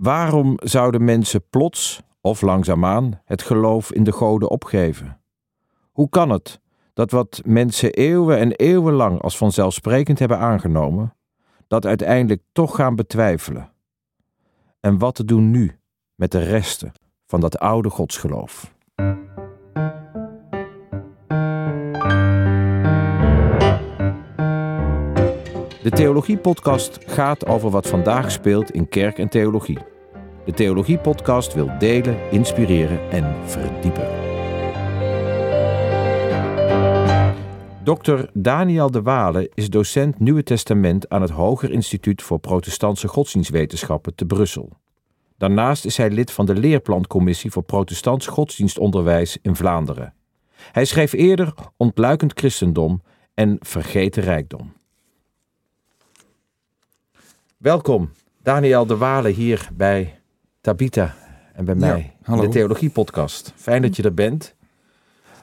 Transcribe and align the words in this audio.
Waarom 0.00 0.54
zouden 0.56 1.04
mensen 1.04 1.48
plots 1.50 2.02
of 2.20 2.40
langzaamaan 2.40 3.20
het 3.24 3.42
geloof 3.42 3.92
in 3.92 4.04
de 4.04 4.12
goden 4.12 4.50
opgeven? 4.50 5.20
Hoe 5.92 6.08
kan 6.08 6.30
het 6.30 6.60
dat 6.92 7.10
wat 7.10 7.40
mensen 7.44 7.92
eeuwen 7.92 8.38
en 8.38 8.52
eeuwenlang 8.52 9.20
als 9.20 9.36
vanzelfsprekend 9.36 10.18
hebben 10.18 10.38
aangenomen, 10.38 11.16
dat 11.66 11.86
uiteindelijk 11.86 12.42
toch 12.52 12.74
gaan 12.74 12.96
betwijfelen? 12.96 13.72
En 14.80 14.98
wat 14.98 15.14
te 15.14 15.24
doen 15.24 15.50
nu 15.50 15.78
met 16.14 16.32
de 16.32 16.42
resten 16.42 16.92
van 17.26 17.40
dat 17.40 17.58
oude 17.58 17.90
godsgeloof? 17.90 18.74
De 25.82 25.90
Theologie-podcast 25.90 26.98
gaat 27.06 27.46
over 27.46 27.70
wat 27.70 27.88
vandaag 27.88 28.30
speelt 28.30 28.70
in 28.70 28.88
kerk 28.88 29.18
en 29.18 29.28
theologie. 29.28 29.78
De 30.44 30.52
Theologie-podcast 30.52 31.54
wil 31.54 31.70
delen, 31.78 32.30
inspireren 32.30 33.10
en 33.10 33.34
verdiepen. 33.44 34.08
Dr. 37.84 38.24
Daniel 38.32 38.90
de 38.90 39.02
Wale 39.02 39.50
is 39.54 39.70
docent 39.70 40.18
Nieuwe 40.18 40.42
Testament 40.42 41.08
aan 41.08 41.22
het 41.22 41.30
Hoger 41.30 41.70
Instituut 41.70 42.22
voor 42.22 42.38
Protestantse 42.38 43.08
Godsdienstwetenschappen 43.08 44.14
te 44.14 44.26
Brussel. 44.26 44.72
Daarnaast 45.38 45.84
is 45.84 45.96
hij 45.96 46.10
lid 46.10 46.30
van 46.30 46.46
de 46.46 46.54
Leerplancommissie 46.54 47.50
voor 47.50 47.62
Protestants 47.62 48.26
Godsdienstonderwijs 48.26 49.38
in 49.42 49.56
Vlaanderen. 49.56 50.14
Hij 50.72 50.84
schreef 50.84 51.12
eerder 51.12 51.54
Ontluikend 51.76 52.32
Christendom 52.34 53.02
en 53.34 53.56
Vergeten 53.60 54.22
Rijkdom. 54.22 54.78
Welkom, 57.60 58.10
Daniel 58.42 58.86
de 58.86 58.96
Wale 58.96 59.28
hier 59.28 59.68
bij 59.72 60.20
Tabita 60.60 61.14
en 61.52 61.64
bij 61.64 61.74
mij 61.74 62.16
Ja, 62.26 62.34
in 62.34 62.40
de 62.40 62.48
Theologie 62.48 62.90
Podcast. 62.90 63.52
Fijn 63.56 63.82
dat 63.82 63.96
je 63.96 64.02
er 64.02 64.14
bent. 64.14 64.54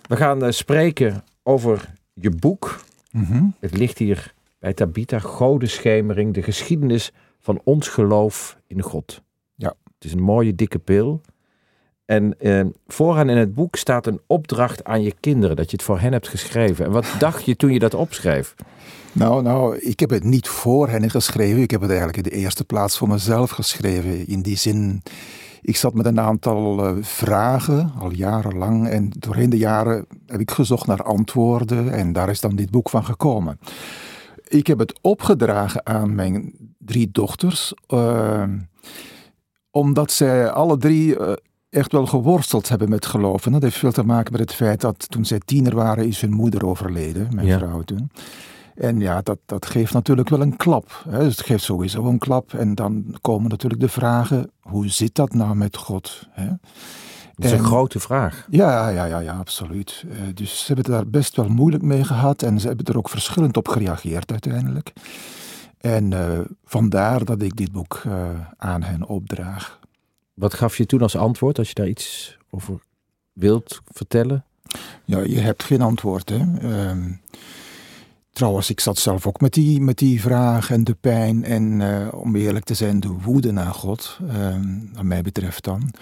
We 0.07 0.15
gaan 0.15 0.43
eh, 0.43 0.51
spreken 0.51 1.23
over 1.43 1.93
je 2.13 2.29
boek. 2.29 2.79
Mhm. 3.11 3.43
Het 3.59 3.77
ligt 3.77 3.97
hier 3.97 4.33
bij 4.59 4.73
Tabita, 4.73 5.19
Godenschemering, 5.19 6.33
de 6.33 6.41
geschiedenis 6.41 7.11
van 7.39 7.61
ons 7.63 7.87
geloof 7.87 8.57
in 8.67 8.81
God. 8.81 9.21
Ja. 9.55 9.73
Het 9.93 10.05
is 10.05 10.13
een 10.13 10.21
mooie 10.21 10.55
dikke 10.55 10.79
pil. 10.79 11.21
En 12.07 12.39
eh, 12.39 12.65
vooraan 12.87 13.29
in 13.29 13.37
het 13.37 13.53
boek 13.53 13.75
staat 13.75 14.07
een 14.07 14.19
opdracht 14.27 14.83
aan 14.83 15.01
je 15.01 15.13
kinderen, 15.19 15.55
dat 15.55 15.71
je 15.71 15.77
het 15.77 15.85
voor 15.85 15.99
hen 15.99 16.11
hebt 16.11 16.27
geschreven. 16.27 16.85
En 16.85 16.91
wat 16.91 17.15
dacht 17.19 17.45
je 17.45 17.55
toen 17.55 17.73
je 17.73 17.79
dat 17.79 17.93
opschreef? 17.93 18.55
Nou, 19.11 19.41
nou, 19.41 19.77
ik 19.77 19.99
heb 19.99 20.09
het 20.09 20.23
niet 20.23 20.47
voor 20.47 20.89
hen 20.89 21.09
geschreven. 21.09 21.61
Ik 21.61 21.71
heb 21.71 21.81
het 21.81 21.89
eigenlijk 21.89 22.17
in 22.17 22.23
de 22.23 22.37
eerste 22.37 22.63
plaats 22.63 22.97
voor 22.97 23.07
mezelf 23.07 23.49
geschreven. 23.49 24.27
In 24.27 24.41
die 24.41 24.57
zin, 24.57 25.03
ik 25.61 25.75
zat 25.75 25.93
met 25.93 26.05
een 26.05 26.19
aantal 26.19 26.85
eh, 26.85 26.93
vragen, 27.01 27.91
al 27.99 28.11
jarenlang. 28.11 28.87
En 28.87 29.11
doorheen 29.19 29.49
de 29.49 29.57
jaren 29.57 30.05
heb 30.25 30.39
ik 30.39 30.51
gezocht 30.51 30.87
naar 30.87 31.03
antwoorden. 31.03 31.91
En 31.91 32.13
daar 32.13 32.29
is 32.29 32.39
dan 32.39 32.55
dit 32.55 32.71
boek 32.71 32.89
van 32.89 33.05
gekomen. 33.05 33.59
Ik 34.47 34.67
heb 34.67 34.79
het 34.79 34.99
opgedragen 35.01 35.85
aan 35.85 36.15
mijn 36.15 36.53
drie 36.77 37.09
dochters. 37.11 37.73
eh, 37.87 38.43
omdat 39.71 40.11
zij 40.11 40.49
alle 40.49 40.77
drie 40.77 41.17
eh, 41.19 41.33
echt 41.69 41.91
wel 41.91 42.05
geworsteld 42.05 42.69
hebben 42.69 42.89
met 42.89 43.05
geloven. 43.05 43.51
Dat 43.51 43.61
heeft 43.61 43.77
veel 43.77 43.91
te 43.91 44.03
maken 44.03 44.31
met 44.31 44.41
het 44.41 44.53
feit 44.53 44.81
dat 44.81 45.09
toen 45.09 45.25
zij 45.25 45.39
tiener 45.45 45.75
waren, 45.75 46.07
is 46.07 46.21
hun 46.21 46.33
moeder 46.33 46.65
overleden, 46.65 47.27
mijn 47.35 47.47
Ja. 47.47 47.57
vrouw 47.57 47.81
toen. 47.81 48.11
En 48.75 48.99
ja, 48.99 49.21
dat, 49.21 49.37
dat 49.45 49.65
geeft 49.65 49.93
natuurlijk 49.93 50.29
wel 50.29 50.41
een 50.41 50.55
klap. 50.57 51.03
Hè? 51.09 51.19
Dus 51.19 51.37
het 51.37 51.45
geeft 51.45 51.63
sowieso 51.63 52.05
een 52.05 52.17
klap. 52.17 52.53
En 52.53 52.75
dan 52.75 53.15
komen 53.21 53.49
natuurlijk 53.49 53.81
de 53.81 53.89
vragen, 53.89 54.51
hoe 54.61 54.87
zit 54.87 55.15
dat 55.15 55.33
nou 55.33 55.55
met 55.55 55.77
God? 55.77 56.27
Hè? 56.31 56.47
Dat 57.35 57.45
is 57.45 57.51
een 57.51 57.57
En- 57.57 57.63
grote 57.63 57.99
vraag. 57.99 58.47
Ja, 58.49 58.89
ja, 58.89 59.05
ja, 59.05 59.19
ja, 59.19 59.33
absoluut. 59.37 60.03
Eh, 60.11 60.17
dus 60.33 60.59
ze 60.59 60.65
hebben 60.73 60.85
het 60.85 60.93
daar 60.93 61.09
best 61.11 61.35
wel 61.35 61.47
moeilijk 61.49 61.83
mee 61.83 62.03
gehad 62.03 62.41
en 62.41 62.59
ze 62.59 62.67
hebben 62.67 62.85
er 62.85 62.97
ook 62.97 63.09
verschillend 63.09 63.57
op 63.57 63.67
gereageerd 63.67 64.31
uiteindelijk. 64.31 64.93
En 65.77 66.13
eh, 66.13 66.39
vandaar 66.65 67.25
dat 67.25 67.41
ik 67.41 67.55
dit 67.55 67.71
boek 67.71 68.01
eh, 68.05 68.13
aan 68.57 68.83
hen 68.83 69.07
opdraag. 69.07 69.79
Wat 70.37 70.53
gaf 70.53 70.77
je 70.77 70.85
toen 70.85 71.01
als 71.01 71.15
antwoord, 71.15 71.57
als 71.57 71.67
je 71.67 71.73
daar 71.73 71.87
iets 71.87 72.37
over 72.49 72.79
wilt 73.33 73.81
vertellen? 73.91 74.45
Ja, 75.05 75.19
je 75.19 75.39
hebt 75.39 75.63
geen 75.63 75.81
antwoord. 75.81 76.29
Hè? 76.29 76.39
Ehm, 76.61 77.11
trouwens, 78.31 78.69
ik 78.69 78.79
zat 78.79 78.97
zelf 78.97 79.27
ook 79.27 79.41
met 79.41 79.53
die, 79.53 79.81
met 79.81 79.97
die 79.97 80.21
vraag 80.21 80.71
en 80.71 80.83
de 80.83 80.95
pijn 81.01 81.43
en 81.43 81.81
eh, 81.81 82.13
om 82.13 82.35
eerlijk 82.35 82.65
te 82.65 82.73
zijn, 82.73 82.99
de 82.99 83.07
woede 83.07 83.51
naar 83.51 83.73
God, 83.73 84.19
ehm 84.29 84.63
wat 84.93 85.03
mij 85.03 85.21
betreft 85.21 85.63
dan. 85.63 85.93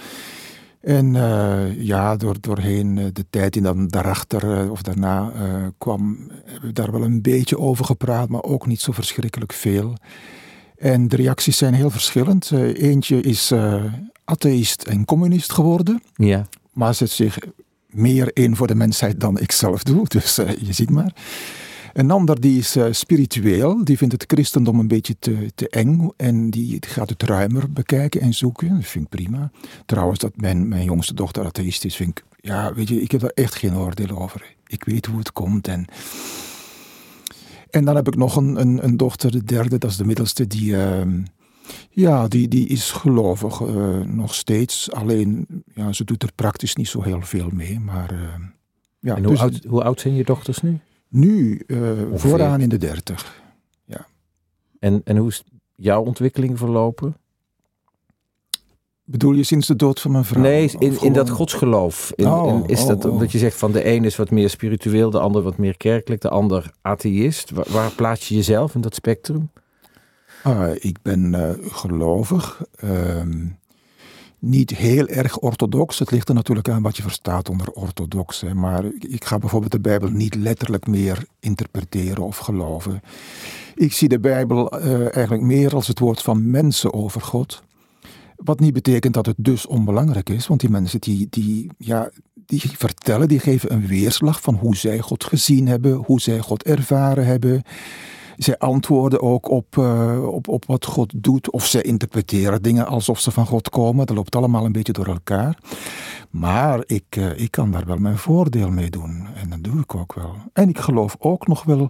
En 0.82 1.16
eh, 1.16 1.82
ja, 1.82 2.16
door, 2.16 2.36
doorheen 2.40 2.98
eh, 2.98 3.06
de 3.14 3.26
tijd 3.30 3.54
die 3.54 3.62
dan 3.62 3.88
daarachter 3.88 4.72
of 4.72 4.82
daarna 4.82 5.32
kwam, 5.78 6.32
hebben 6.46 6.68
we 6.68 6.74
daar 6.74 6.92
wel 6.92 7.04
een 7.04 7.22
beetje 7.22 7.58
over 7.58 7.86
gepraat, 7.86 8.30
maar 8.30 8.44
ook 8.44 8.68
niet 8.68 8.82
zo 8.82 8.92
verschrikkelijk 8.92 9.54
veel. 9.54 9.94
En 10.78 11.08
de 11.08 11.16
reacties 11.16 11.58
zijn 11.58 11.74
heel 11.74 11.90
verschillend. 11.90 12.52
Eh, 12.52 12.82
eentje 12.82 13.22
is 13.22 13.52
eh, 13.52 13.84
atheïst 14.26 14.84
en 14.84 15.06
communist 15.06 15.52
geworden 15.52 16.02
Ja. 16.16 16.48
maar 16.74 16.94
zet 16.94 17.10
zich 17.10 17.38
meer 17.90 18.30
in 18.34 18.56
voor 18.56 18.68
de 18.68 18.76
mensheid 18.76 19.20
dan 19.20 19.40
ik 19.40 19.52
zelf 19.52 19.84
doe. 19.84 20.06
Dus 20.18 20.38
eh, 20.38 20.50
je 20.58 20.74
ziet 20.74 20.90
maar. 20.90 21.14
Een 21.94 22.12
ander 22.12 22.42
die 22.42 22.58
is 22.58 22.78
spiritueel, 22.92 23.84
die 23.84 23.98
vindt 23.98 24.14
het 24.14 24.24
christendom 24.28 24.80
een 24.80 24.88
beetje 24.88 25.16
te, 25.20 25.52
te 25.56 25.70
eng 25.70 26.10
en 26.18 26.50
die 26.50 26.78
gaat 26.88 27.10
het 27.10 27.24
ruimer 27.24 27.72
bekijken 27.72 28.22
en 28.22 28.34
zoeken. 28.34 28.70
Dat 28.70 28.86
vind 28.86 29.04
ik 29.04 29.10
prima. 29.10 29.52
Trouwens, 29.86 30.20
dat 30.20 30.32
mijn, 30.36 30.68
mijn 30.68 30.84
jongste 30.84 31.14
dochter 31.14 31.46
atheïst 31.46 31.86
is, 31.86 31.96
vind 31.96 32.10
ik, 32.10 32.24
ja, 32.42 32.74
weet 32.74 32.88
je, 32.88 33.02
ik 33.02 33.12
heb 33.12 33.22
daar 33.22 33.30
echt 33.34 33.56
geen 33.56 33.76
oordeel 33.76 34.22
over. 34.22 34.56
Ik 34.68 34.84
weet 34.84 35.06
hoe 35.06 35.18
het 35.18 35.32
komt 35.34 35.68
en... 35.68 35.86
En 37.76 37.86
dan 37.86 37.96
heb 37.96 38.08
ik 38.08 38.16
nog 38.16 38.36
een, 38.36 38.60
een, 38.60 38.84
een 38.84 38.98
dochter, 38.98 39.32
de 39.32 39.44
derde, 39.44 39.78
dat 39.78 39.90
is 39.90 39.98
de 39.98 40.06
middelste, 40.06 40.48
die, 40.48 40.78
ehm, 40.78 41.24
ja, 41.90 42.28
die, 42.28 42.48
die 42.48 42.68
is 42.68 42.92
gelovig 42.92 43.62
eh, 43.62 44.00
nog 44.00 44.34
steeds. 44.34 44.92
Alleen, 44.92 45.48
ja, 45.74 45.94
ze 45.94 46.04
doet 46.04 46.24
er 46.24 46.32
praktisch 46.36 46.76
niet 46.76 46.88
zo 46.88 47.02
heel 47.02 47.22
veel 47.22 47.50
mee. 47.54 47.80
Maar 47.80 48.12
eh, 48.12 48.20
ja, 49.00 49.16
En 49.16 49.24
hoe, 49.24 49.32
dus 49.32 49.42
oud, 49.42 49.64
hoe 49.68 49.84
oud 49.84 50.00
zijn 50.00 50.16
je 50.16 50.24
dochters 50.24 50.62
nu? 50.62 50.80
nu 51.08 51.64
eh, 51.68 51.78
vooraan 52.14 52.62
in 52.62 52.70
de 52.70 52.78
dertig. 52.78 53.44
En, 54.80 55.02
en 55.04 55.18
hoe 55.18 55.30
is 55.30 55.44
jouw 55.76 56.04
ontwikkeling 56.04 56.58
verlopen? 56.58 57.16
Bedoel 59.08 59.34
je 59.34 59.44
sinds 59.44 59.68
de 59.68 59.76
dood 59.76 60.00
van 60.02 60.12
mijn 60.12 60.26
vrouw? 60.26 60.42
Nee, 60.42 60.72
in, 60.80 60.98
in 61.02 61.14
dat 61.14 61.30
godsgeloof. 61.30 62.12
In, 62.16 62.28
Oh, 62.28 62.48
in- 62.48 62.66
is 62.66 62.82
oh, 62.82 62.88
dat 62.88 63.06
oh. 63.06 63.20
dat 63.20 63.32
je 63.32 63.38
zegt 63.38 63.58
van 63.58 63.72
de 63.72 63.88
een 63.88 64.04
is 64.04 64.16
wat 64.16 64.32
meer 64.32 64.50
spiritueel, 64.50 65.10
de 65.10 65.20
ander 65.20 65.42
wat 65.42 65.58
meer 65.58 65.78
kerkelijk, 65.78 66.22
de 66.22 66.30
ander 66.30 66.72
atheïst. 66.82 67.52
Waar, 67.52 67.66
waar 67.70 67.92
plaats 67.92 68.28
je 68.28 68.36
jezelf 68.36 68.76
in 68.76 68.82
dat 68.82 68.96
spectrum? 68.96 69.50
Ah, 70.44 70.70
ik 70.80 70.98
ben 71.02 71.34
eh, 71.36 71.50
gelovig. 71.72 72.62
ehm, 72.76 73.46
niet 74.40 74.70
heel 74.70 75.08
erg 75.08 75.38
orthodox. 75.40 76.00
Het 76.00 76.12
ligt 76.12 76.30
er 76.30 76.36
natuurlijk 76.36 76.70
aan 76.70 76.82
wat 76.82 76.98
je 76.98 77.02
verstaat 77.02 77.50
onder 77.50 77.72
orthodox. 77.72 78.42
Hè. 78.42 78.54
Maar 78.54 78.86
ik- 78.86 79.04
ik 79.04 79.26
ga 79.26 79.38
bijvoorbeeld 79.38 79.72
de 79.72 79.80
Bijbel 79.80 80.10
niet 80.10 80.36
letterlijk 80.36 80.88
meer 80.88 81.26
interpreteren 81.40 82.24
of 82.24 82.38
geloven. 82.38 83.02
Ik 83.76 83.94
zie 83.94 84.08
de 84.10 84.20
Bijbel 84.20 84.70
eh, 84.72 85.16
eigenlijk 85.16 85.42
meer 85.44 85.76
als 85.76 85.88
het 85.88 86.00
woord 86.00 86.22
van 86.22 86.50
mensen 86.50 86.94
over 86.94 87.22
God. 87.22 87.64
Wat 88.36 88.60
niet 88.60 88.74
betekent 88.74 89.14
dat 89.14 89.26
het 89.26 89.36
dus 89.38 89.68
onbelangrijk 89.68 90.30
is. 90.30 90.48
Want 90.48 90.60
die 90.60 90.70
mensen 90.70 91.02
die, 91.02 91.28
die, 91.30 91.72
ja, 91.78 92.10
die 92.34 92.62
vertellen, 92.62 93.28
die 93.28 93.40
geven 93.40 93.74
een 93.74 93.88
weerslag 93.88 94.42
van 94.42 94.56
hoe 94.56 94.76
zij 94.76 95.00
God 95.00 95.24
gezien 95.24 95.68
hebben. 95.68 95.94
Hoe 95.94 96.22
zij 96.22 96.40
God 96.40 96.64
ervaren 96.64 97.26
hebben. 97.26 97.62
Zij 98.38 98.58
antwoorden 98.58 99.22
ook 99.22 99.50
op, 99.50 99.78
eh, 99.78 100.28
op, 100.28 100.48
op 100.48 100.66
wat 100.66 100.86
God 100.86 101.14
doet, 101.16 101.52
of 101.52 101.66
zij 101.66 101.82
interpreteren 101.82 102.62
dingen 102.62 102.88
alsof 102.88 103.20
ze 103.20 103.32
van 103.32 103.46
God 103.46 103.70
komen. 103.70 104.06
Dat 104.06 104.16
loopt 104.16 104.36
allemaal 104.36 104.66
een 104.66 104.72
beetje 104.72 104.94
door 104.94 105.08
elkaar. 105.08 105.58
Maar 106.30 106.84
ik, 106.86 107.06
eh, 107.10 107.40
ik 107.40 107.52
kan 107.52 107.72
daar 107.72 107.86
wel 107.86 107.98
mijn 107.98 108.18
voordeel 108.18 108.70
mee 108.70 108.90
doen. 108.90 109.28
En 109.36 109.50
dat 109.50 109.64
doe 109.64 109.80
ik 109.80 109.96
ook 109.96 110.14
wel. 110.14 110.36
En 110.54 110.70
ik 110.70 110.78
geloof 110.78 111.16
ook 111.20 111.48
nog 111.48 111.64
wel, 111.64 111.90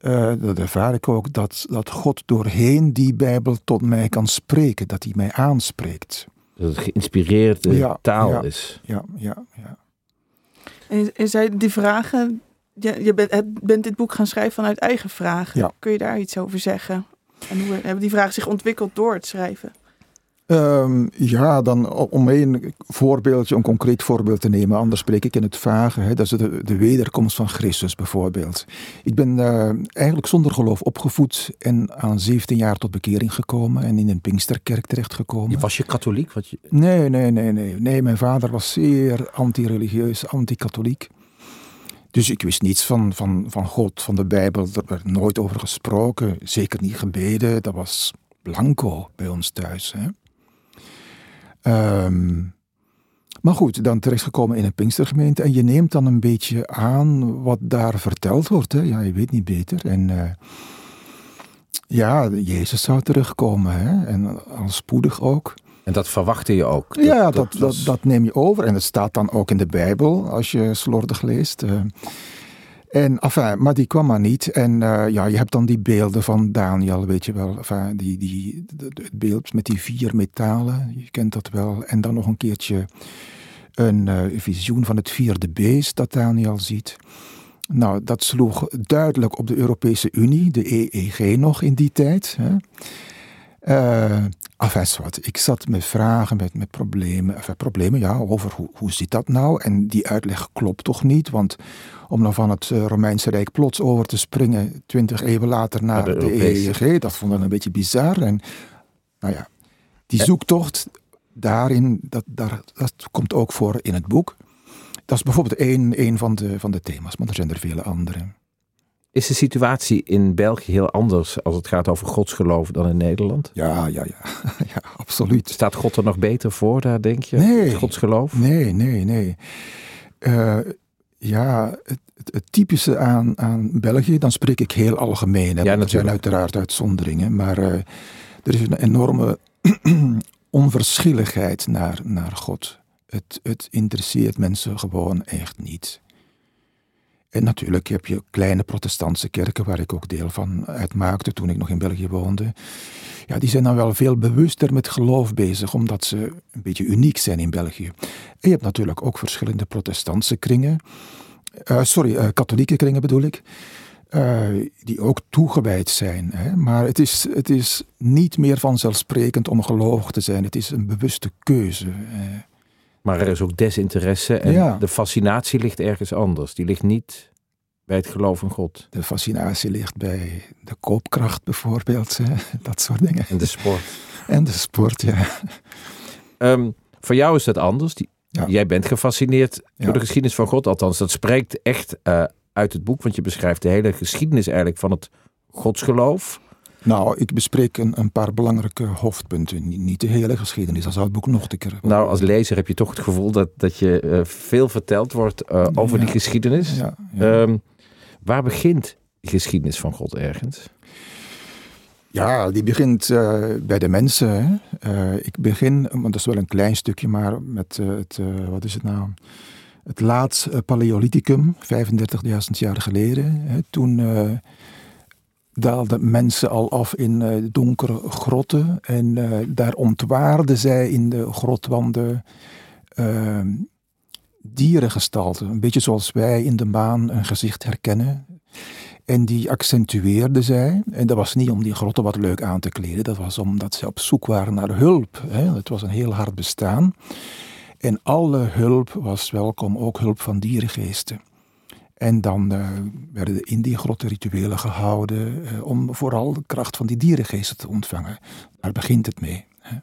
eh, 0.00 0.32
dat 0.38 0.58
ervaar 0.58 0.94
ik 0.94 1.08
ook, 1.08 1.32
dat, 1.32 1.66
dat 1.70 1.90
God 1.90 2.22
doorheen 2.26 2.92
die 2.92 3.14
Bijbel 3.14 3.56
tot 3.64 3.82
mij 3.82 4.08
kan 4.08 4.26
spreken. 4.26 4.88
Dat 4.88 5.02
hij 5.02 5.12
mij 5.16 5.32
aanspreekt. 5.32 6.26
Dat 6.56 6.68
het 6.76 6.78
geïnspireerde 6.84 7.76
Ja, 7.76 7.98
taal 8.02 8.30
ja. 8.30 8.42
is. 8.42 8.80
Ja, 8.84 9.02
ja, 9.16 9.44
ja. 9.56 9.76
En, 10.88 11.14
en 11.14 11.28
zij 11.28 11.48
die 11.56 11.72
vragen, 11.72 12.40
je, 12.72 13.04
je 13.04 13.14
bent, 13.14 13.30
het- 13.30 13.60
bent 13.62 13.82
dit 13.84 13.96
boek 13.96 14.12
gaan 14.14 14.26
schrijven 14.26 14.52
vanuit 14.52 14.78
eigen 14.78 15.10
vragen. 15.10 15.60
Ja. 15.60 15.72
Kun 15.78 15.92
je 15.92 15.98
daar 15.98 16.18
iets 16.18 16.38
over 16.38 16.58
zeggen? 16.58 17.06
En 17.50 17.60
hoe 17.66 17.74
hebben 17.74 17.98
die 18.00 18.10
vragen 18.10 18.32
zich 18.32 18.46
ontwikkeld 18.46 18.90
door 18.94 19.14
het 19.14 19.26
schrijven? 19.26 19.72
Ehm, 20.48 21.06
ja, 21.16 21.62
dan 21.62 21.90
om 21.90 22.28
een 22.28 22.74
voorbeeldje, 22.78 23.54
een 23.56 23.62
concreet 23.62 24.02
voorbeeld 24.02 24.40
te 24.40 24.48
nemen, 24.48 24.78
anders 24.78 25.00
spreek 25.00 25.24
ik 25.24 25.36
in 25.36 25.42
het 25.42 25.56
vage. 25.56 26.00
Hè. 26.00 26.14
Dat 26.14 26.24
is 26.24 26.38
de, 26.38 26.60
de 26.64 26.76
wederkomst 26.76 27.36
van 27.36 27.48
Christus 27.48 27.94
bijvoorbeeld. 27.94 28.64
Ik 29.02 29.14
ben 29.14 29.38
uh, 29.38 29.70
eigenlijk 29.92 30.26
zonder 30.26 30.52
geloof 30.52 30.82
opgevoed 30.82 31.50
en 31.58 31.94
aan 31.94 32.20
17 32.20 32.56
jaar 32.56 32.76
tot 32.76 32.90
bekering 32.90 33.34
gekomen 33.34 33.82
en 33.82 33.98
in 33.98 34.08
een 34.08 34.20
Pinksterkerk 34.20 34.86
terechtgekomen. 34.86 35.60
Was 35.60 35.76
je 35.76 35.84
katholiek? 35.84 36.32
Wat 36.32 36.48
je... 36.48 36.58
Nee, 36.68 37.08
nee, 37.08 37.30
nee, 37.30 37.52
nee. 37.52 37.74
Nee, 37.80 38.02
mijn 38.02 38.18
vader 38.18 38.50
was 38.50 38.72
zeer 38.72 39.30
anti-religieus, 39.30 40.28
anti-katholiek. 40.28 41.08
Dus 42.10 42.30
ik 42.30 42.42
wist 42.42 42.62
niets 42.62 42.84
van, 42.84 43.12
van, 43.14 43.44
van 43.48 43.66
God, 43.66 44.02
van 44.02 44.14
de 44.14 44.26
Bijbel. 44.26 44.68
Er 44.74 44.82
werd 44.86 45.04
nooit 45.04 45.38
over 45.38 45.60
gesproken, 45.60 46.36
zeker 46.42 46.82
niet 46.82 46.96
gebeden. 46.96 47.62
Dat 47.62 47.74
was 47.74 48.12
blanco 48.42 49.10
bij 49.16 49.28
ons 49.28 49.50
thuis. 49.50 49.92
Hè. 49.96 50.08
Um, 51.62 52.56
maar 53.40 53.54
goed, 53.54 53.84
dan 53.84 53.98
terechtgekomen 53.98 54.56
in 54.56 54.64
een 54.64 54.74
Pinkstergemeente 54.74 55.42
en 55.42 55.52
je 55.52 55.62
neemt 55.62 55.92
dan 55.92 56.06
een 56.06 56.20
beetje 56.20 56.66
aan 56.66 57.42
wat 57.42 57.58
daar 57.60 57.98
verteld 57.98 58.48
wordt. 58.48 58.72
Hè. 58.72 58.80
Ja, 58.80 59.00
je 59.00 59.12
weet 59.12 59.30
niet 59.30 59.44
beter. 59.44 59.86
En 59.86 60.08
uh, 60.08 60.22
ja, 61.86 62.28
Jezus 62.28 62.82
zou 62.82 63.00
terugkomen 63.02 63.72
hè. 63.72 64.06
en 64.06 64.46
al 64.46 64.68
spoedig 64.68 65.20
ook. 65.20 65.54
En 65.84 65.92
dat 65.92 66.08
verwachtte 66.08 66.54
je 66.54 66.64
ook? 66.64 66.94
Dat, 66.94 67.04
ja, 67.04 67.30
dat, 67.30 67.52
dat, 67.58 67.76
dat, 67.84 68.04
neem 68.04 68.24
je 68.24 68.34
over. 68.34 68.64
En 68.64 68.74
het 68.74 68.82
staat 68.82 69.14
dan 69.14 69.30
ook 69.30 69.50
in 69.50 69.56
de 69.56 69.66
Bijbel, 69.66 70.28
als 70.30 70.50
je 70.50 70.74
slordig 70.74 71.22
leest. 71.22 71.62
Uh, 71.62 71.80
en, 72.90 73.18
enfin, 73.18 73.62
maar 73.62 73.74
die 73.74 73.86
kwam 73.86 74.06
maar 74.06 74.20
niet. 74.20 74.46
En 74.46 74.80
uh, 74.80 75.08
ja, 75.08 75.26
je 75.26 75.36
hebt 75.36 75.52
dan 75.52 75.66
die 75.66 75.78
beelden 75.78 76.22
van 76.22 76.52
Daniel, 76.52 77.06
weet 77.06 77.24
je 77.24 77.32
wel. 77.32 77.58
Die, 77.94 78.18
die, 78.18 78.64
het 78.76 79.10
beeld 79.12 79.52
met 79.52 79.64
die 79.64 79.80
vier 79.80 80.16
metalen, 80.16 80.92
je 80.96 81.10
kent 81.10 81.32
dat 81.32 81.48
wel. 81.50 81.84
En 81.84 82.00
dan 82.00 82.14
nog 82.14 82.26
een 82.26 82.36
keertje 82.36 82.86
een 83.74 84.06
uh, 84.06 84.40
visioen 84.40 84.84
van 84.84 84.96
het 84.96 85.10
vierde 85.10 85.48
beest 85.48 85.96
dat 85.96 86.12
Daniel 86.12 86.58
ziet. 86.58 86.96
Nou, 87.68 88.04
dat 88.04 88.24
sloeg 88.24 88.68
duidelijk 88.68 89.38
op 89.38 89.46
de 89.46 89.56
Europese 89.56 90.08
Unie, 90.12 90.50
de 90.50 90.72
EEG 90.72 91.36
nog 91.36 91.62
in 91.62 91.74
die 91.74 91.92
tijd. 91.92 92.38
Hè. 92.40 92.56
Uh, 93.68 94.24
enfin, 94.56 95.02
wat. 95.02 95.18
Ik 95.22 95.36
zat 95.36 95.68
met 95.68 95.84
vragen, 95.84 96.36
met, 96.36 96.54
met 96.54 96.70
problemen. 96.70 97.36
Enfin, 97.36 97.56
problemen, 97.56 98.00
ja, 98.00 98.16
over 98.16 98.52
hoe, 98.56 98.68
hoe 98.72 98.92
zit 98.92 99.10
dat 99.10 99.28
nou? 99.28 99.62
En 99.62 99.86
die 99.86 100.08
uitleg 100.08 100.48
klopt 100.52 100.84
toch 100.84 101.02
niet? 101.02 101.30
Want 101.30 101.56
om 102.08 102.22
dan 102.22 102.34
van 102.34 102.50
het 102.50 102.70
eh, 102.70 102.86
Romeinse 102.86 103.30
Rijk 103.30 103.52
plots 103.52 103.80
over 103.80 104.04
te 104.04 104.18
springen, 104.18 104.82
twintig 104.86 105.22
eeuwen 105.22 105.48
later 105.48 105.84
naar 105.84 106.04
de, 106.04 106.16
de 106.16 106.44
EEG, 106.44 106.98
dat 106.98 107.16
vond 107.16 107.32
ik 107.32 107.40
een 107.40 107.48
beetje 107.48 107.70
bizar. 107.70 108.22
En 108.22 108.40
nou 109.20 109.34
ja, 109.34 109.48
die 110.06 110.22
zoektocht 110.22 110.88
daarin, 111.32 111.98
dat, 112.02 112.24
daar, 112.26 112.60
dat 112.74 112.92
komt 113.10 113.34
ook 113.34 113.52
voor 113.52 113.78
in 113.82 113.94
het 113.94 114.06
boek. 114.06 114.36
Dat 115.04 115.16
is 115.16 115.22
bijvoorbeeld 115.22 115.60
één, 115.60 115.96
één 115.96 116.18
van, 116.18 116.34
de, 116.34 116.60
van 116.60 116.70
de 116.70 116.80
thema's, 116.80 117.16
maar 117.16 117.28
er 117.28 117.34
zijn 117.34 117.50
er 117.50 117.58
vele 117.58 117.82
andere. 117.82 118.18
Is 119.10 119.26
de 119.26 119.34
situatie 119.34 120.02
in 120.02 120.34
België 120.34 120.72
heel 120.72 120.90
anders 120.90 121.44
als 121.44 121.54
het 121.54 121.68
gaat 121.68 121.88
over 121.88 122.06
godsgeloof 122.06 122.70
dan 122.70 122.88
in 122.88 122.96
Nederland? 122.96 123.50
Ja, 123.54 123.86
ja, 123.86 124.04
ja. 124.04 124.30
ja 124.74 124.82
absoluut. 124.96 125.48
Staat 125.48 125.74
God 125.74 125.96
er 125.96 126.04
nog 126.04 126.18
beter 126.18 126.52
voor 126.52 126.80
daar, 126.80 127.00
denk 127.00 127.22
je? 127.22 127.36
Nee. 127.36 127.74
godsgeloof? 127.74 128.38
Nee, 128.38 128.72
nee, 128.72 129.04
nee. 129.04 129.36
Uh, 130.18 130.58
ja, 131.18 131.78
het, 131.84 131.98
het, 132.24 132.52
typische 132.52 132.98
aan, 132.98 133.38
aan 133.38 133.70
België, 133.80 134.18
dan 134.18 134.32
spreek 134.32 134.60
ik 134.60 134.72
heel 134.72 134.96
algemeen. 134.96 135.56
Hè, 135.56 135.62
ja, 135.62 135.78
er 135.78 135.88
zijn 135.88 136.08
uiteraard 136.08 136.56
uitzonderingen, 136.56 137.36
maar 137.36 137.58
uh, 137.58 137.72
er 138.42 138.54
is 138.54 138.60
een 138.60 138.76
enorme 138.76 139.38
onverschilligheid 140.50 141.66
naar, 141.66 142.00
naar 142.04 142.32
God. 142.32 142.78
Het, 143.06 143.40
het 143.42 143.68
interesseert 143.70 144.38
mensen 144.38 144.78
gewoon 144.78 145.24
echt 145.24 145.58
niet. 145.58 146.00
En 147.30 147.44
natuurlijk 147.44 147.88
heb 147.88 148.06
je 148.06 148.22
kleine 148.30 148.62
protestantse 148.62 149.28
kerken, 149.28 149.64
waar 149.64 149.80
ik 149.80 149.92
ook 149.92 150.08
deel 150.08 150.30
van 150.30 150.66
uitmaakte 150.66 151.32
toen 151.32 151.50
ik 151.50 151.56
nog 151.56 151.68
in 151.68 151.78
België 151.78 152.08
woonde. 152.08 152.54
Ja, 153.26 153.38
die 153.38 153.48
zijn 153.48 153.62
dan 153.62 153.76
wel 153.76 153.94
veel 153.94 154.16
bewuster 154.16 154.72
met 154.72 154.88
geloof 154.88 155.34
bezig, 155.34 155.74
omdat 155.74 156.04
ze 156.04 156.16
een 156.50 156.62
beetje 156.62 156.84
uniek 156.84 157.16
zijn 157.16 157.38
in 157.38 157.50
België. 157.50 157.86
En 157.86 158.38
je 158.40 158.50
hebt 158.50 158.62
natuurlijk 158.62 159.02
ook 159.02 159.18
verschillende 159.18 159.64
protestantse 159.64 160.36
kringen, 160.36 160.78
uh, 161.70 161.82
sorry, 161.82 162.14
uh, 162.14 162.28
katholieke 162.34 162.76
kringen 162.76 163.00
bedoel 163.00 163.22
ik, 163.22 163.42
uh, 164.10 164.66
die 164.82 165.00
ook 165.00 165.20
toegewijd 165.28 165.88
zijn. 165.88 166.30
Hè? 166.34 166.56
Maar 166.56 166.84
het 166.84 166.98
is, 166.98 167.26
het 167.34 167.50
is 167.50 167.82
niet 167.96 168.38
meer 168.38 168.58
vanzelfsprekend 168.58 169.48
om 169.48 169.62
gelovig 169.62 170.10
te 170.10 170.20
zijn. 170.20 170.44
Het 170.44 170.56
is 170.56 170.70
een 170.70 170.86
bewuste 170.86 171.30
keuze. 171.42 171.86
Maar 173.08 173.20
er 173.20 173.28
is 173.28 173.40
ook 173.40 173.56
desinteresse 173.56 174.38
en 174.38 174.78
de 174.78 174.88
fascinatie 174.88 175.60
ligt 175.60 175.80
ergens 175.80 176.12
anders. 176.12 176.54
Die 176.54 176.64
ligt 176.64 176.82
niet 176.82 177.30
bij 177.84 177.96
het 177.96 178.06
geloof 178.06 178.42
in 178.42 178.50
God. 178.50 178.86
De 178.90 179.02
fascinatie 179.02 179.70
ligt 179.70 179.96
bij 179.96 180.42
de 180.60 180.74
koopkracht 180.80 181.44
bijvoorbeeld, 181.44 182.18
dat 182.62 182.80
soort 182.80 183.06
dingen. 183.06 183.24
En 183.28 183.38
de 183.38 183.46
sport. 183.46 183.80
En 184.26 184.44
de 184.44 184.52
sport, 184.52 185.02
ja. 185.02 185.26
Um, 186.38 186.74
voor 187.00 187.14
jou 187.14 187.36
is 187.36 187.44
dat 187.44 187.58
anders. 187.58 187.94
Die, 187.94 188.08
Jij 188.46 188.66
bent 188.66 188.86
gefascineerd 188.86 189.60
door 189.76 189.92
de 189.92 190.00
geschiedenis 190.00 190.34
van 190.34 190.46
God, 190.46 190.66
althans. 190.66 190.98
Dat 190.98 191.10
spreekt 191.10 191.62
echt 191.62 191.96
uh, 192.02 192.24
uit 192.52 192.72
het 192.72 192.84
boek, 192.84 193.02
want 193.02 193.14
je 193.14 193.22
beschrijft 193.22 193.62
de 193.62 193.68
hele 193.68 193.92
geschiedenis 193.92 194.46
eigenlijk 194.46 194.78
van 194.78 194.90
het 194.90 195.10
godsgeloof. 195.50 196.40
Nou, 196.82 197.16
ik 197.18 197.34
bespreek 197.34 197.76
een, 197.78 197.98
een, 197.98 198.12
paar 198.12 198.34
belangrijke 198.34 198.84
hoofdpunten. 198.84 199.68
Niet 199.84 200.00
de 200.00 200.06
hele 200.06 200.36
geschiedenis, 200.36 200.84
dat 200.84 200.92
zou 200.92 201.04
het 201.04 201.14
boek 201.14 201.26
nog 201.26 201.48
te 201.48 201.56
keer. 201.56 201.78
Nou, 201.82 202.08
als 202.08 202.20
lezer 202.20 202.56
heb 202.56 202.68
je 202.68 202.74
toch 202.74 202.90
het 202.90 202.98
gevoel 202.98 203.30
dat, 203.30 203.48
dat 203.56 203.76
je 203.76 204.02
uh, 204.04 204.20
veel 204.24 204.68
verteld 204.68 205.12
wordt 205.12 205.52
uh, 205.52 205.66
over 205.74 205.98
die 205.98 206.08
geschiedenis. 206.08 206.76
Ja, 206.76 206.94
ja. 207.12 207.40
Um, 207.40 207.62
waar 208.22 208.42
begint 208.42 208.96
de 209.20 209.28
geschiedenis 209.30 209.78
van 209.78 209.92
God 209.92 210.14
ergens? 210.14 210.68
Ja, 212.10 212.50
die 212.50 212.62
begint 212.62 213.08
uh, 213.08 213.44
bij 213.62 213.78
de 213.78 213.88
mensen. 213.88 214.60
ik 215.22 215.38
begin, 215.40 215.82
want 215.82 216.02
dat 216.02 216.14
is 216.14 216.26
wel 216.26 216.36
een 216.36 216.46
klein 216.46 216.76
stukje, 216.76 217.08
maar 217.08 217.42
met 217.42 217.80
het, 217.82 218.20
wat 218.48 218.64
is 218.64 218.74
het 218.74 218.82
nou? 218.82 219.08
Het 219.84 220.00
laat 220.00 220.48
Paleolithicum, 220.64 221.56
35.000 222.26 222.38
jaar 222.50 222.80
geleden. 222.80 223.40
Hè, 223.40 223.58
toen 223.70 224.00
daalden 225.58 226.10
mensen 226.10 226.50
al 226.50 226.70
af 226.70 226.94
in 226.94 227.20
uh, 227.20 227.48
donkere 227.52 228.10
grotten. 228.10 228.78
En 228.80 229.16
uh, 229.16 229.38
daar 229.48 229.74
ontwaarden 229.74 230.58
zij 230.58 230.90
in 230.90 231.08
de 231.08 231.32
grotwanden 231.32 232.24
uh, 232.94 233.40
dierengestalten. 234.42 235.48
Een 235.48 235.60
beetje 235.60 235.80
zoals 235.80 236.12
wij 236.12 236.42
in 236.42 236.56
de 236.56 236.64
maan 236.64 237.10
een 237.10 237.24
gezicht 237.24 237.64
herkennen. 237.64 238.26
En 239.04 239.24
die 239.24 239.50
accentueerden 239.50 240.44
zij. 240.44 240.82
En 240.90 241.06
dat 241.06 241.16
was 241.16 241.34
niet 241.34 241.50
om 241.50 241.62
die 241.62 241.74
grotten 241.74 242.04
wat 242.04 242.16
leuk 242.16 242.42
aan 242.42 242.60
te 242.60 242.68
kleden. 242.68 243.04
Dat 243.04 243.16
was 243.16 243.38
omdat 243.38 243.74
ze 243.74 243.86
op 243.86 243.98
zoek 243.98 244.26
waren 244.26 244.54
naar 244.54 244.76
hulp. 244.76 245.22
Hè. 245.28 245.54
Het 245.54 245.68
was 245.68 245.82
een 245.82 245.88
heel 245.88 246.14
hard 246.14 246.34
bestaan. 246.34 246.94
En 247.78 248.00
alle 248.02 248.38
hulp 248.38 248.90
was 248.90 249.30
welkom, 249.30 249.78
ook 249.78 249.98
hulp 249.98 250.20
van 250.20 250.38
dierengeesten. 250.38 251.20
En 251.98 252.20
dan 252.20 252.52
uh, 252.52 252.68
werden 253.12 253.40
in 253.40 253.62
die 253.62 253.76
grotten 253.76 254.08
rituelen 254.08 254.58
gehouden 254.58 255.44
uh, 255.44 255.64
om 255.64 255.94
vooral 255.94 256.32
de 256.32 256.42
kracht 256.46 256.76
van 256.76 256.86
die 256.86 256.96
dierengeesten 256.96 257.56
te 257.56 257.68
ontvangen. 257.68 258.18
Daar 258.60 258.72
begint 258.72 259.06
het 259.06 259.20
mee. 259.20 259.44
Hè. 259.58 259.76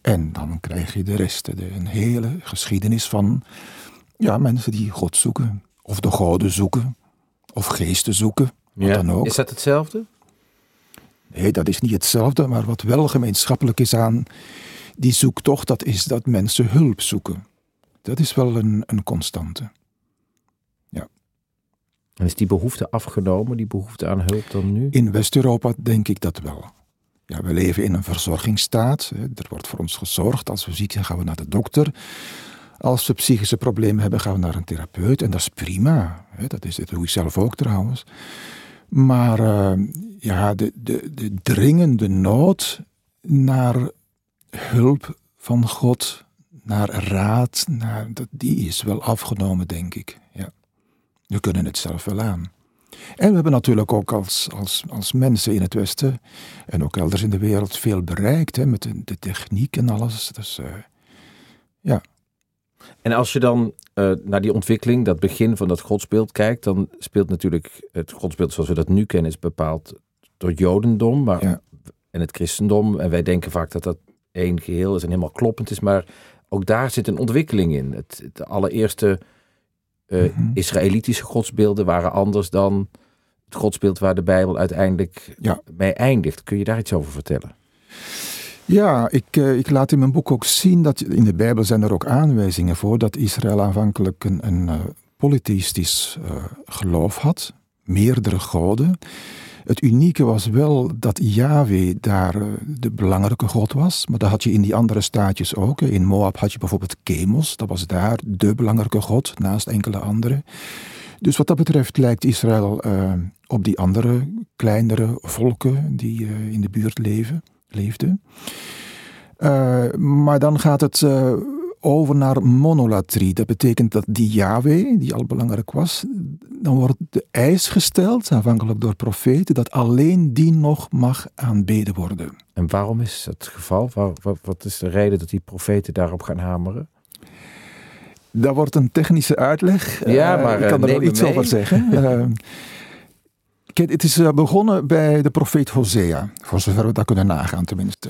En 0.00 0.32
dan 0.32 0.60
krijg 0.60 0.94
je 0.94 1.02
de 1.02 1.16
rest, 1.16 1.56
de, 1.56 1.70
een 1.70 1.86
hele 1.86 2.36
geschiedenis 2.40 3.08
van 3.08 3.42
ja, 4.16 4.38
mensen 4.38 4.72
die 4.72 4.90
God 4.90 5.16
zoeken. 5.16 5.62
Of 5.82 6.00
de 6.00 6.10
goden 6.10 6.50
zoeken. 6.50 6.96
Of 7.52 7.66
geesten 7.66 8.14
zoeken. 8.14 8.50
Wat 8.72 8.88
ja. 8.88 8.94
dan 8.94 9.10
ook. 9.12 9.26
Is 9.26 9.34
dat 9.34 9.50
hetzelfde? 9.50 10.04
Nee, 11.26 11.52
dat 11.52 11.68
is 11.68 11.80
niet 11.80 11.92
hetzelfde. 11.92 12.46
Maar 12.46 12.64
wat 12.64 12.82
wel 12.82 13.08
gemeenschappelijk 13.08 13.80
is 13.80 13.94
aan 13.94 14.22
die 14.96 15.12
zoektocht, 15.12 15.66
dat 15.66 15.84
is 15.84 16.04
dat 16.04 16.26
mensen 16.26 16.70
hulp 16.70 17.00
zoeken. 17.00 17.46
Dat 18.02 18.18
is 18.18 18.34
wel 18.34 18.56
een, 18.56 18.82
een 18.86 19.02
constante. 19.02 19.70
En 22.14 22.26
is 22.26 22.34
die 22.34 22.46
behoefte 22.46 22.90
afgenomen, 22.90 23.56
die 23.56 23.66
behoefte 23.66 24.08
aan 24.08 24.20
hulp 24.20 24.50
dan 24.50 24.72
nu? 24.72 24.88
In 24.90 25.12
West-Europa 25.12 25.72
denk 25.78 26.08
ik 26.08 26.20
dat 26.20 26.40
wel. 26.40 26.64
Ja, 27.26 27.42
we 27.42 27.52
leven 27.52 27.84
in 27.84 27.94
een 27.94 28.02
verzorgingsstaat. 28.02 29.12
Er 29.34 29.46
wordt 29.48 29.66
voor 29.66 29.78
ons 29.78 29.96
gezorgd. 29.96 30.50
Als 30.50 30.66
we 30.66 30.72
ziek 30.72 30.92
zijn, 30.92 31.04
gaan 31.04 31.18
we 31.18 31.24
naar 31.24 31.36
de 31.36 31.48
dokter. 31.48 31.94
Als 32.78 33.06
we 33.06 33.12
psychische 33.12 33.56
problemen 33.56 34.00
hebben, 34.00 34.20
gaan 34.20 34.32
we 34.32 34.38
naar 34.38 34.54
een 34.54 34.64
therapeut. 34.64 35.22
En 35.22 35.30
dat 35.30 35.40
is 35.40 35.48
prima. 35.48 36.26
Dat, 36.48 36.64
is, 36.64 36.76
dat 36.76 36.88
doe 36.88 37.02
ik 37.02 37.08
zelf 37.08 37.38
ook 37.38 37.54
trouwens. 37.54 38.04
Maar 38.88 39.40
uh, 39.40 39.86
ja, 40.18 40.54
de, 40.54 40.72
de, 40.74 41.10
de 41.14 41.34
dringende 41.42 42.08
nood 42.08 42.82
naar 43.20 43.90
hulp 44.50 45.18
van 45.36 45.68
God, 45.68 46.24
naar 46.62 46.90
raad, 46.90 47.64
naar, 47.70 48.08
dat, 48.12 48.26
die 48.30 48.66
is 48.66 48.82
wel 48.82 49.02
afgenomen, 49.02 49.66
denk 49.66 49.94
ik. 49.94 50.20
We 51.32 51.40
kunnen 51.40 51.64
het 51.64 51.78
zelf 51.78 52.04
wel 52.04 52.20
aan. 52.20 52.52
En 53.16 53.28
we 53.28 53.34
hebben 53.34 53.52
natuurlijk 53.52 53.92
ook 53.92 54.12
als, 54.12 54.48
als, 54.54 54.84
als 54.88 55.12
mensen 55.12 55.54
in 55.54 55.62
het 55.62 55.74
Westen 55.74 56.20
en 56.66 56.84
ook 56.84 56.96
elders 56.96 57.22
in 57.22 57.30
de 57.30 57.38
wereld 57.38 57.76
veel 57.76 58.02
bereikt 58.02 58.56
hè, 58.56 58.66
met 58.66 58.82
de, 58.82 59.00
de 59.04 59.18
techniek 59.18 59.76
en 59.76 59.88
alles. 59.88 60.28
Dus 60.28 60.58
uh, 60.58 60.66
ja. 61.80 62.00
En 63.02 63.12
als 63.12 63.32
je 63.32 63.40
dan 63.40 63.72
uh, 63.94 64.12
naar 64.24 64.40
die 64.40 64.52
ontwikkeling, 64.52 65.04
dat 65.04 65.20
begin 65.20 65.56
van 65.56 65.68
dat 65.68 65.80
godsbeeld 65.80 66.32
kijkt, 66.32 66.64
dan 66.64 66.88
speelt 66.98 67.28
natuurlijk 67.28 67.88
het 67.92 68.12
godsbeeld 68.12 68.52
zoals 68.52 68.68
we 68.68 68.74
dat 68.74 68.88
nu 68.88 69.04
kennen, 69.04 69.30
is 69.30 69.38
bepaald 69.38 69.92
door 70.36 70.50
het 70.50 70.58
Jodendom 70.58 71.24
maar, 71.24 71.44
ja. 71.44 71.60
en 72.10 72.20
het 72.20 72.34
christendom. 72.34 73.00
En 73.00 73.10
wij 73.10 73.22
denken 73.22 73.50
vaak 73.50 73.70
dat 73.70 73.82
dat 73.82 73.98
één 74.32 74.60
geheel 74.60 74.96
is 74.96 75.02
en 75.02 75.08
helemaal 75.08 75.30
kloppend 75.30 75.70
is, 75.70 75.80
maar 75.80 76.04
ook 76.48 76.66
daar 76.66 76.90
zit 76.90 77.08
een 77.08 77.18
ontwikkeling 77.18 77.74
in. 77.74 77.92
Het, 77.92 78.20
het 78.22 78.44
allereerste 78.44 79.20
uh, 80.06 80.22
mm 80.22 80.32
-hmm. 80.34 80.50
Israëlitische 80.54 81.22
godsbeelden 81.22 81.84
waren 81.84 82.12
anders 82.12 82.50
dan 82.50 82.88
het 83.44 83.54
godsbeeld 83.54 83.98
waar 83.98 84.14
de 84.14 84.22
Bijbel 84.22 84.58
uiteindelijk 84.58 85.34
ja. 85.38 85.60
mee 85.76 85.92
eindigt. 85.92 86.42
Kun 86.42 86.58
je 86.58 86.64
daar 86.64 86.78
iets 86.78 86.92
over 86.92 87.12
vertellen? 87.12 87.54
Ja, 88.64 89.10
ik, 89.10 89.36
uh, 89.36 89.58
ik 89.58 89.70
laat 89.70 89.92
in 89.92 89.98
mijn 89.98 90.12
boek 90.12 90.30
ook 90.30 90.44
zien 90.44 90.82
dat 90.82 91.00
in 91.00 91.24
de 91.24 91.34
Bijbel 91.34 91.64
zijn 91.64 91.82
er 91.82 91.92
ook 91.92 92.06
aanwijzingen 92.06 92.76
voor 92.76 92.98
dat 92.98 93.16
Israël 93.16 93.62
aanvankelijk 93.62 94.24
een, 94.24 94.46
een 94.46 94.66
uh, 94.68 94.74
polytheistisch 95.16 96.18
geloof 96.64 97.16
had, 97.16 97.52
meerdere 97.84 98.38
goden. 98.38 98.98
Het 99.64 99.82
unieke 99.82 100.24
was 100.24 100.46
wel 100.46 100.90
dat 100.96 101.18
Yahweh 101.22 101.94
daar 102.00 102.34
de 102.66 102.90
belangrijke 102.90 103.48
god 103.48 103.72
was, 103.72 104.06
maar 104.06 104.18
dat 104.18 104.30
had 104.30 104.42
je 104.42 104.52
in 104.52 104.60
die 104.62 104.74
andere 104.74 105.00
staatjes 105.00 105.54
ook. 105.54 105.80
In 105.80 106.04
Moab 106.04 106.38
had 106.38 106.52
je 106.52 106.58
bijvoorbeeld 106.58 106.96
Chemos, 107.04 107.56
dat 107.56 107.68
was 107.68 107.86
daar 107.86 108.18
de 108.26 108.54
belangrijke 108.54 109.00
god, 109.00 109.38
naast 109.38 109.66
enkele 109.66 109.98
andere. 109.98 110.42
Dus 111.18 111.36
wat 111.36 111.46
dat 111.46 111.56
betreft 111.56 111.96
lijkt 111.96 112.24
Israël 112.24 112.86
uh, 112.86 113.12
op 113.46 113.64
die 113.64 113.78
andere, 113.78 114.28
kleinere 114.56 115.18
volken 115.20 115.96
die 115.96 116.20
uh, 116.20 116.52
in 116.52 116.60
de 116.60 116.70
buurt 116.70 116.98
leven, 116.98 117.42
leefden. 117.68 118.22
Maar 119.98 120.38
dan 120.38 120.58
gaat 120.58 120.80
het 120.80 121.06
over 121.82 122.16
naar 122.16 122.42
monolatrie. 122.42 123.34
Dat 123.34 123.46
betekent 123.46 123.92
dat 123.92 124.04
die 124.08 124.30
Yahweh, 124.30 124.98
die 124.98 125.14
al 125.14 125.24
belangrijk 125.24 125.70
was, 125.70 126.04
dan 126.62 126.74
wordt 126.74 126.96
de 127.10 127.26
eis 127.30 127.68
gesteld, 127.68 128.32
aanvankelijk 128.32 128.80
door 128.80 128.96
profeten, 128.96 129.54
dat 129.54 129.70
alleen 129.70 130.34
die 130.34 130.52
nog 130.52 130.90
mag 130.90 131.26
aanbeden 131.34 131.94
worden. 131.94 132.36
En 132.52 132.70
waarom 132.70 133.00
is 133.00 133.26
het 133.30 133.46
geval? 133.52 133.90
Wat, 133.94 134.38
wat 134.42 134.64
is 134.64 134.78
de 134.78 134.88
reden 134.88 135.18
dat 135.18 135.28
die 135.28 135.40
profeten 135.40 135.94
daarop 135.94 136.22
gaan 136.22 136.38
hameren? 136.38 136.88
Dat 138.30 138.54
wordt 138.54 138.74
een 138.74 138.92
technische 138.92 139.36
uitleg. 139.36 140.06
Ja, 140.06 140.36
maar 140.36 140.58
uh, 140.58 140.62
ik 140.62 140.70
kan 140.70 140.82
er 140.82 140.88
wel 140.88 141.02
iets 141.02 141.20
mee. 141.20 141.30
over 141.30 141.44
zeggen. 141.44 141.88
uh, 141.92 142.24
kijk, 143.72 143.90
het 143.90 144.02
is 144.02 144.20
begonnen 144.34 144.86
bij 144.86 145.22
de 145.22 145.30
profeet 145.30 145.68
Hosea, 145.68 146.30
voor 146.42 146.60
zover 146.60 146.86
we 146.86 146.92
dat 146.92 147.04
kunnen 147.04 147.26
nagaan 147.26 147.64
tenminste. 147.64 148.08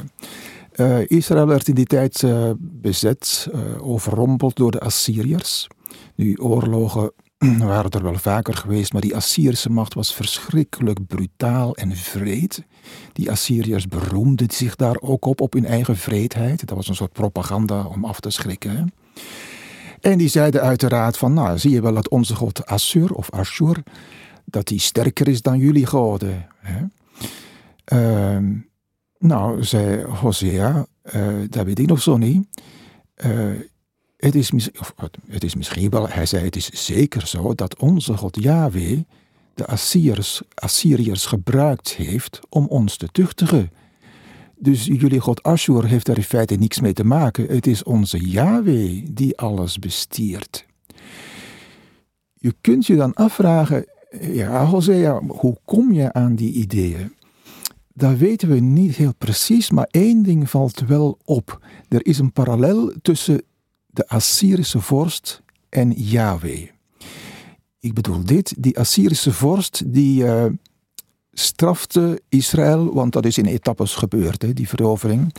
Uh, 0.76 1.06
Israël 1.06 1.46
werd 1.46 1.68
in 1.68 1.74
die 1.74 1.86
tijd 1.86 2.24
bezet, 2.58 3.48
overrompeld 3.80 4.56
door 4.56 4.70
de 4.70 4.80
Assyriërs. 4.80 5.66
Nu, 6.14 6.36
oorlogen 6.36 7.12
waren 7.58 7.90
er 7.90 8.02
wel 8.02 8.18
vaker 8.18 8.54
geweest, 8.54 8.92
maar 8.92 9.00
die 9.00 9.16
Assyrische 9.16 9.70
macht 9.70 9.94
was 9.94 10.14
verschrikkelijk 10.14 11.06
brutaal 11.06 11.74
en 11.74 11.96
vreed. 11.96 12.64
Die 13.12 13.30
Assyriërs 13.30 13.88
beroemden 13.88 14.50
zich 14.50 14.76
daar 14.76 14.96
ook 15.00 15.24
op, 15.24 15.40
op 15.40 15.52
hun 15.52 15.66
eigen 15.66 15.96
vreedheid. 15.96 16.66
Dat 16.66 16.76
was 16.76 16.88
een 16.88 16.94
soort 16.94 17.12
propaganda 17.12 17.84
om 17.84 18.04
af 18.04 18.20
te 18.20 18.30
schrikken. 18.30 18.92
En 20.00 20.18
die 20.18 20.28
zeiden 20.28 20.60
uiteraard 20.60 21.16
van, 21.16 21.32
nou 21.32 21.58
zie 21.58 21.70
je 21.70 21.82
wel 21.82 21.94
dat 21.94 22.08
onze 22.08 22.34
god 22.34 22.66
Assur 22.66 23.12
of 23.12 23.30
Ashur, 23.30 23.82
dat 24.44 24.66
die 24.66 24.80
sterker 24.80 25.28
is 25.28 25.42
dan 25.42 25.58
jullie 25.58 25.86
goden. 25.86 26.46
Hè? 26.56 26.80
Uh, 28.36 28.48
nou, 29.22 29.64
zei 29.64 30.04
Hosea, 30.04 30.86
uh, 31.14 31.34
dat 31.48 31.64
weet 31.64 31.78
ik 31.78 31.86
nog 31.86 32.02
zo 32.02 32.16
niet. 32.16 32.62
Uh, 33.26 33.60
het, 34.16 34.34
is 34.34 34.50
het 35.28 35.44
is 35.44 35.54
misschien 35.54 35.90
wel, 35.90 36.08
hij 36.08 36.26
zei 36.26 36.44
het 36.44 36.56
is 36.56 36.70
zeker 36.70 37.26
zo 37.26 37.54
dat 37.54 37.76
onze 37.76 38.16
god 38.16 38.42
Yahweh 38.42 38.98
de 39.54 39.66
Assyriërs, 39.66 40.42
Assyriërs 40.54 41.26
gebruikt 41.26 41.94
heeft 41.94 42.40
om 42.48 42.66
ons 42.66 42.96
te 42.96 43.08
tuchtigen. 43.12 43.70
Dus 44.58 44.84
jullie 44.84 45.20
god 45.20 45.42
Ashur 45.42 45.84
heeft 45.84 46.06
daar 46.06 46.16
in 46.16 46.22
feite 46.22 46.54
niks 46.54 46.80
mee 46.80 46.92
te 46.92 47.04
maken. 47.04 47.46
Het 47.46 47.66
is 47.66 47.82
onze 47.82 48.30
Yahweh 48.30 49.06
die 49.10 49.38
alles 49.38 49.78
bestiert. 49.78 50.66
Je 52.34 52.54
kunt 52.60 52.86
je 52.86 52.96
dan 52.96 53.14
afvragen, 53.14 53.86
ja 54.20 54.66
Hosea, 54.66 55.20
hoe 55.26 55.56
kom 55.64 55.92
je 55.92 56.12
aan 56.12 56.34
die 56.34 56.52
ideeën? 56.52 57.12
Dat 57.94 58.16
weten 58.16 58.48
we 58.48 58.60
niet 58.60 58.96
heel 58.96 59.14
precies, 59.18 59.70
maar 59.70 59.88
één 59.90 60.22
ding 60.22 60.50
valt 60.50 60.80
wel 60.80 61.18
op. 61.24 61.66
Er 61.88 62.06
is 62.06 62.18
een 62.18 62.32
parallel 62.32 62.92
tussen 63.02 63.42
de 63.86 64.08
Assyrische 64.08 64.80
vorst 64.80 65.42
en 65.68 65.90
Yahweh. 65.90 66.68
Ik 67.80 67.94
bedoel 67.94 68.24
dit, 68.24 68.54
die 68.58 68.78
Assyrische 68.78 69.32
vorst 69.32 69.92
die... 69.92 70.24
Uh, 70.24 70.44
strafte 71.32 72.22
Israël, 72.28 72.94
want 72.94 73.12
dat 73.12 73.24
is 73.24 73.38
in 73.38 73.46
etappes 73.46 73.94
gebeurd, 73.94 74.56
die 74.56 74.68
verovering. 74.68 75.34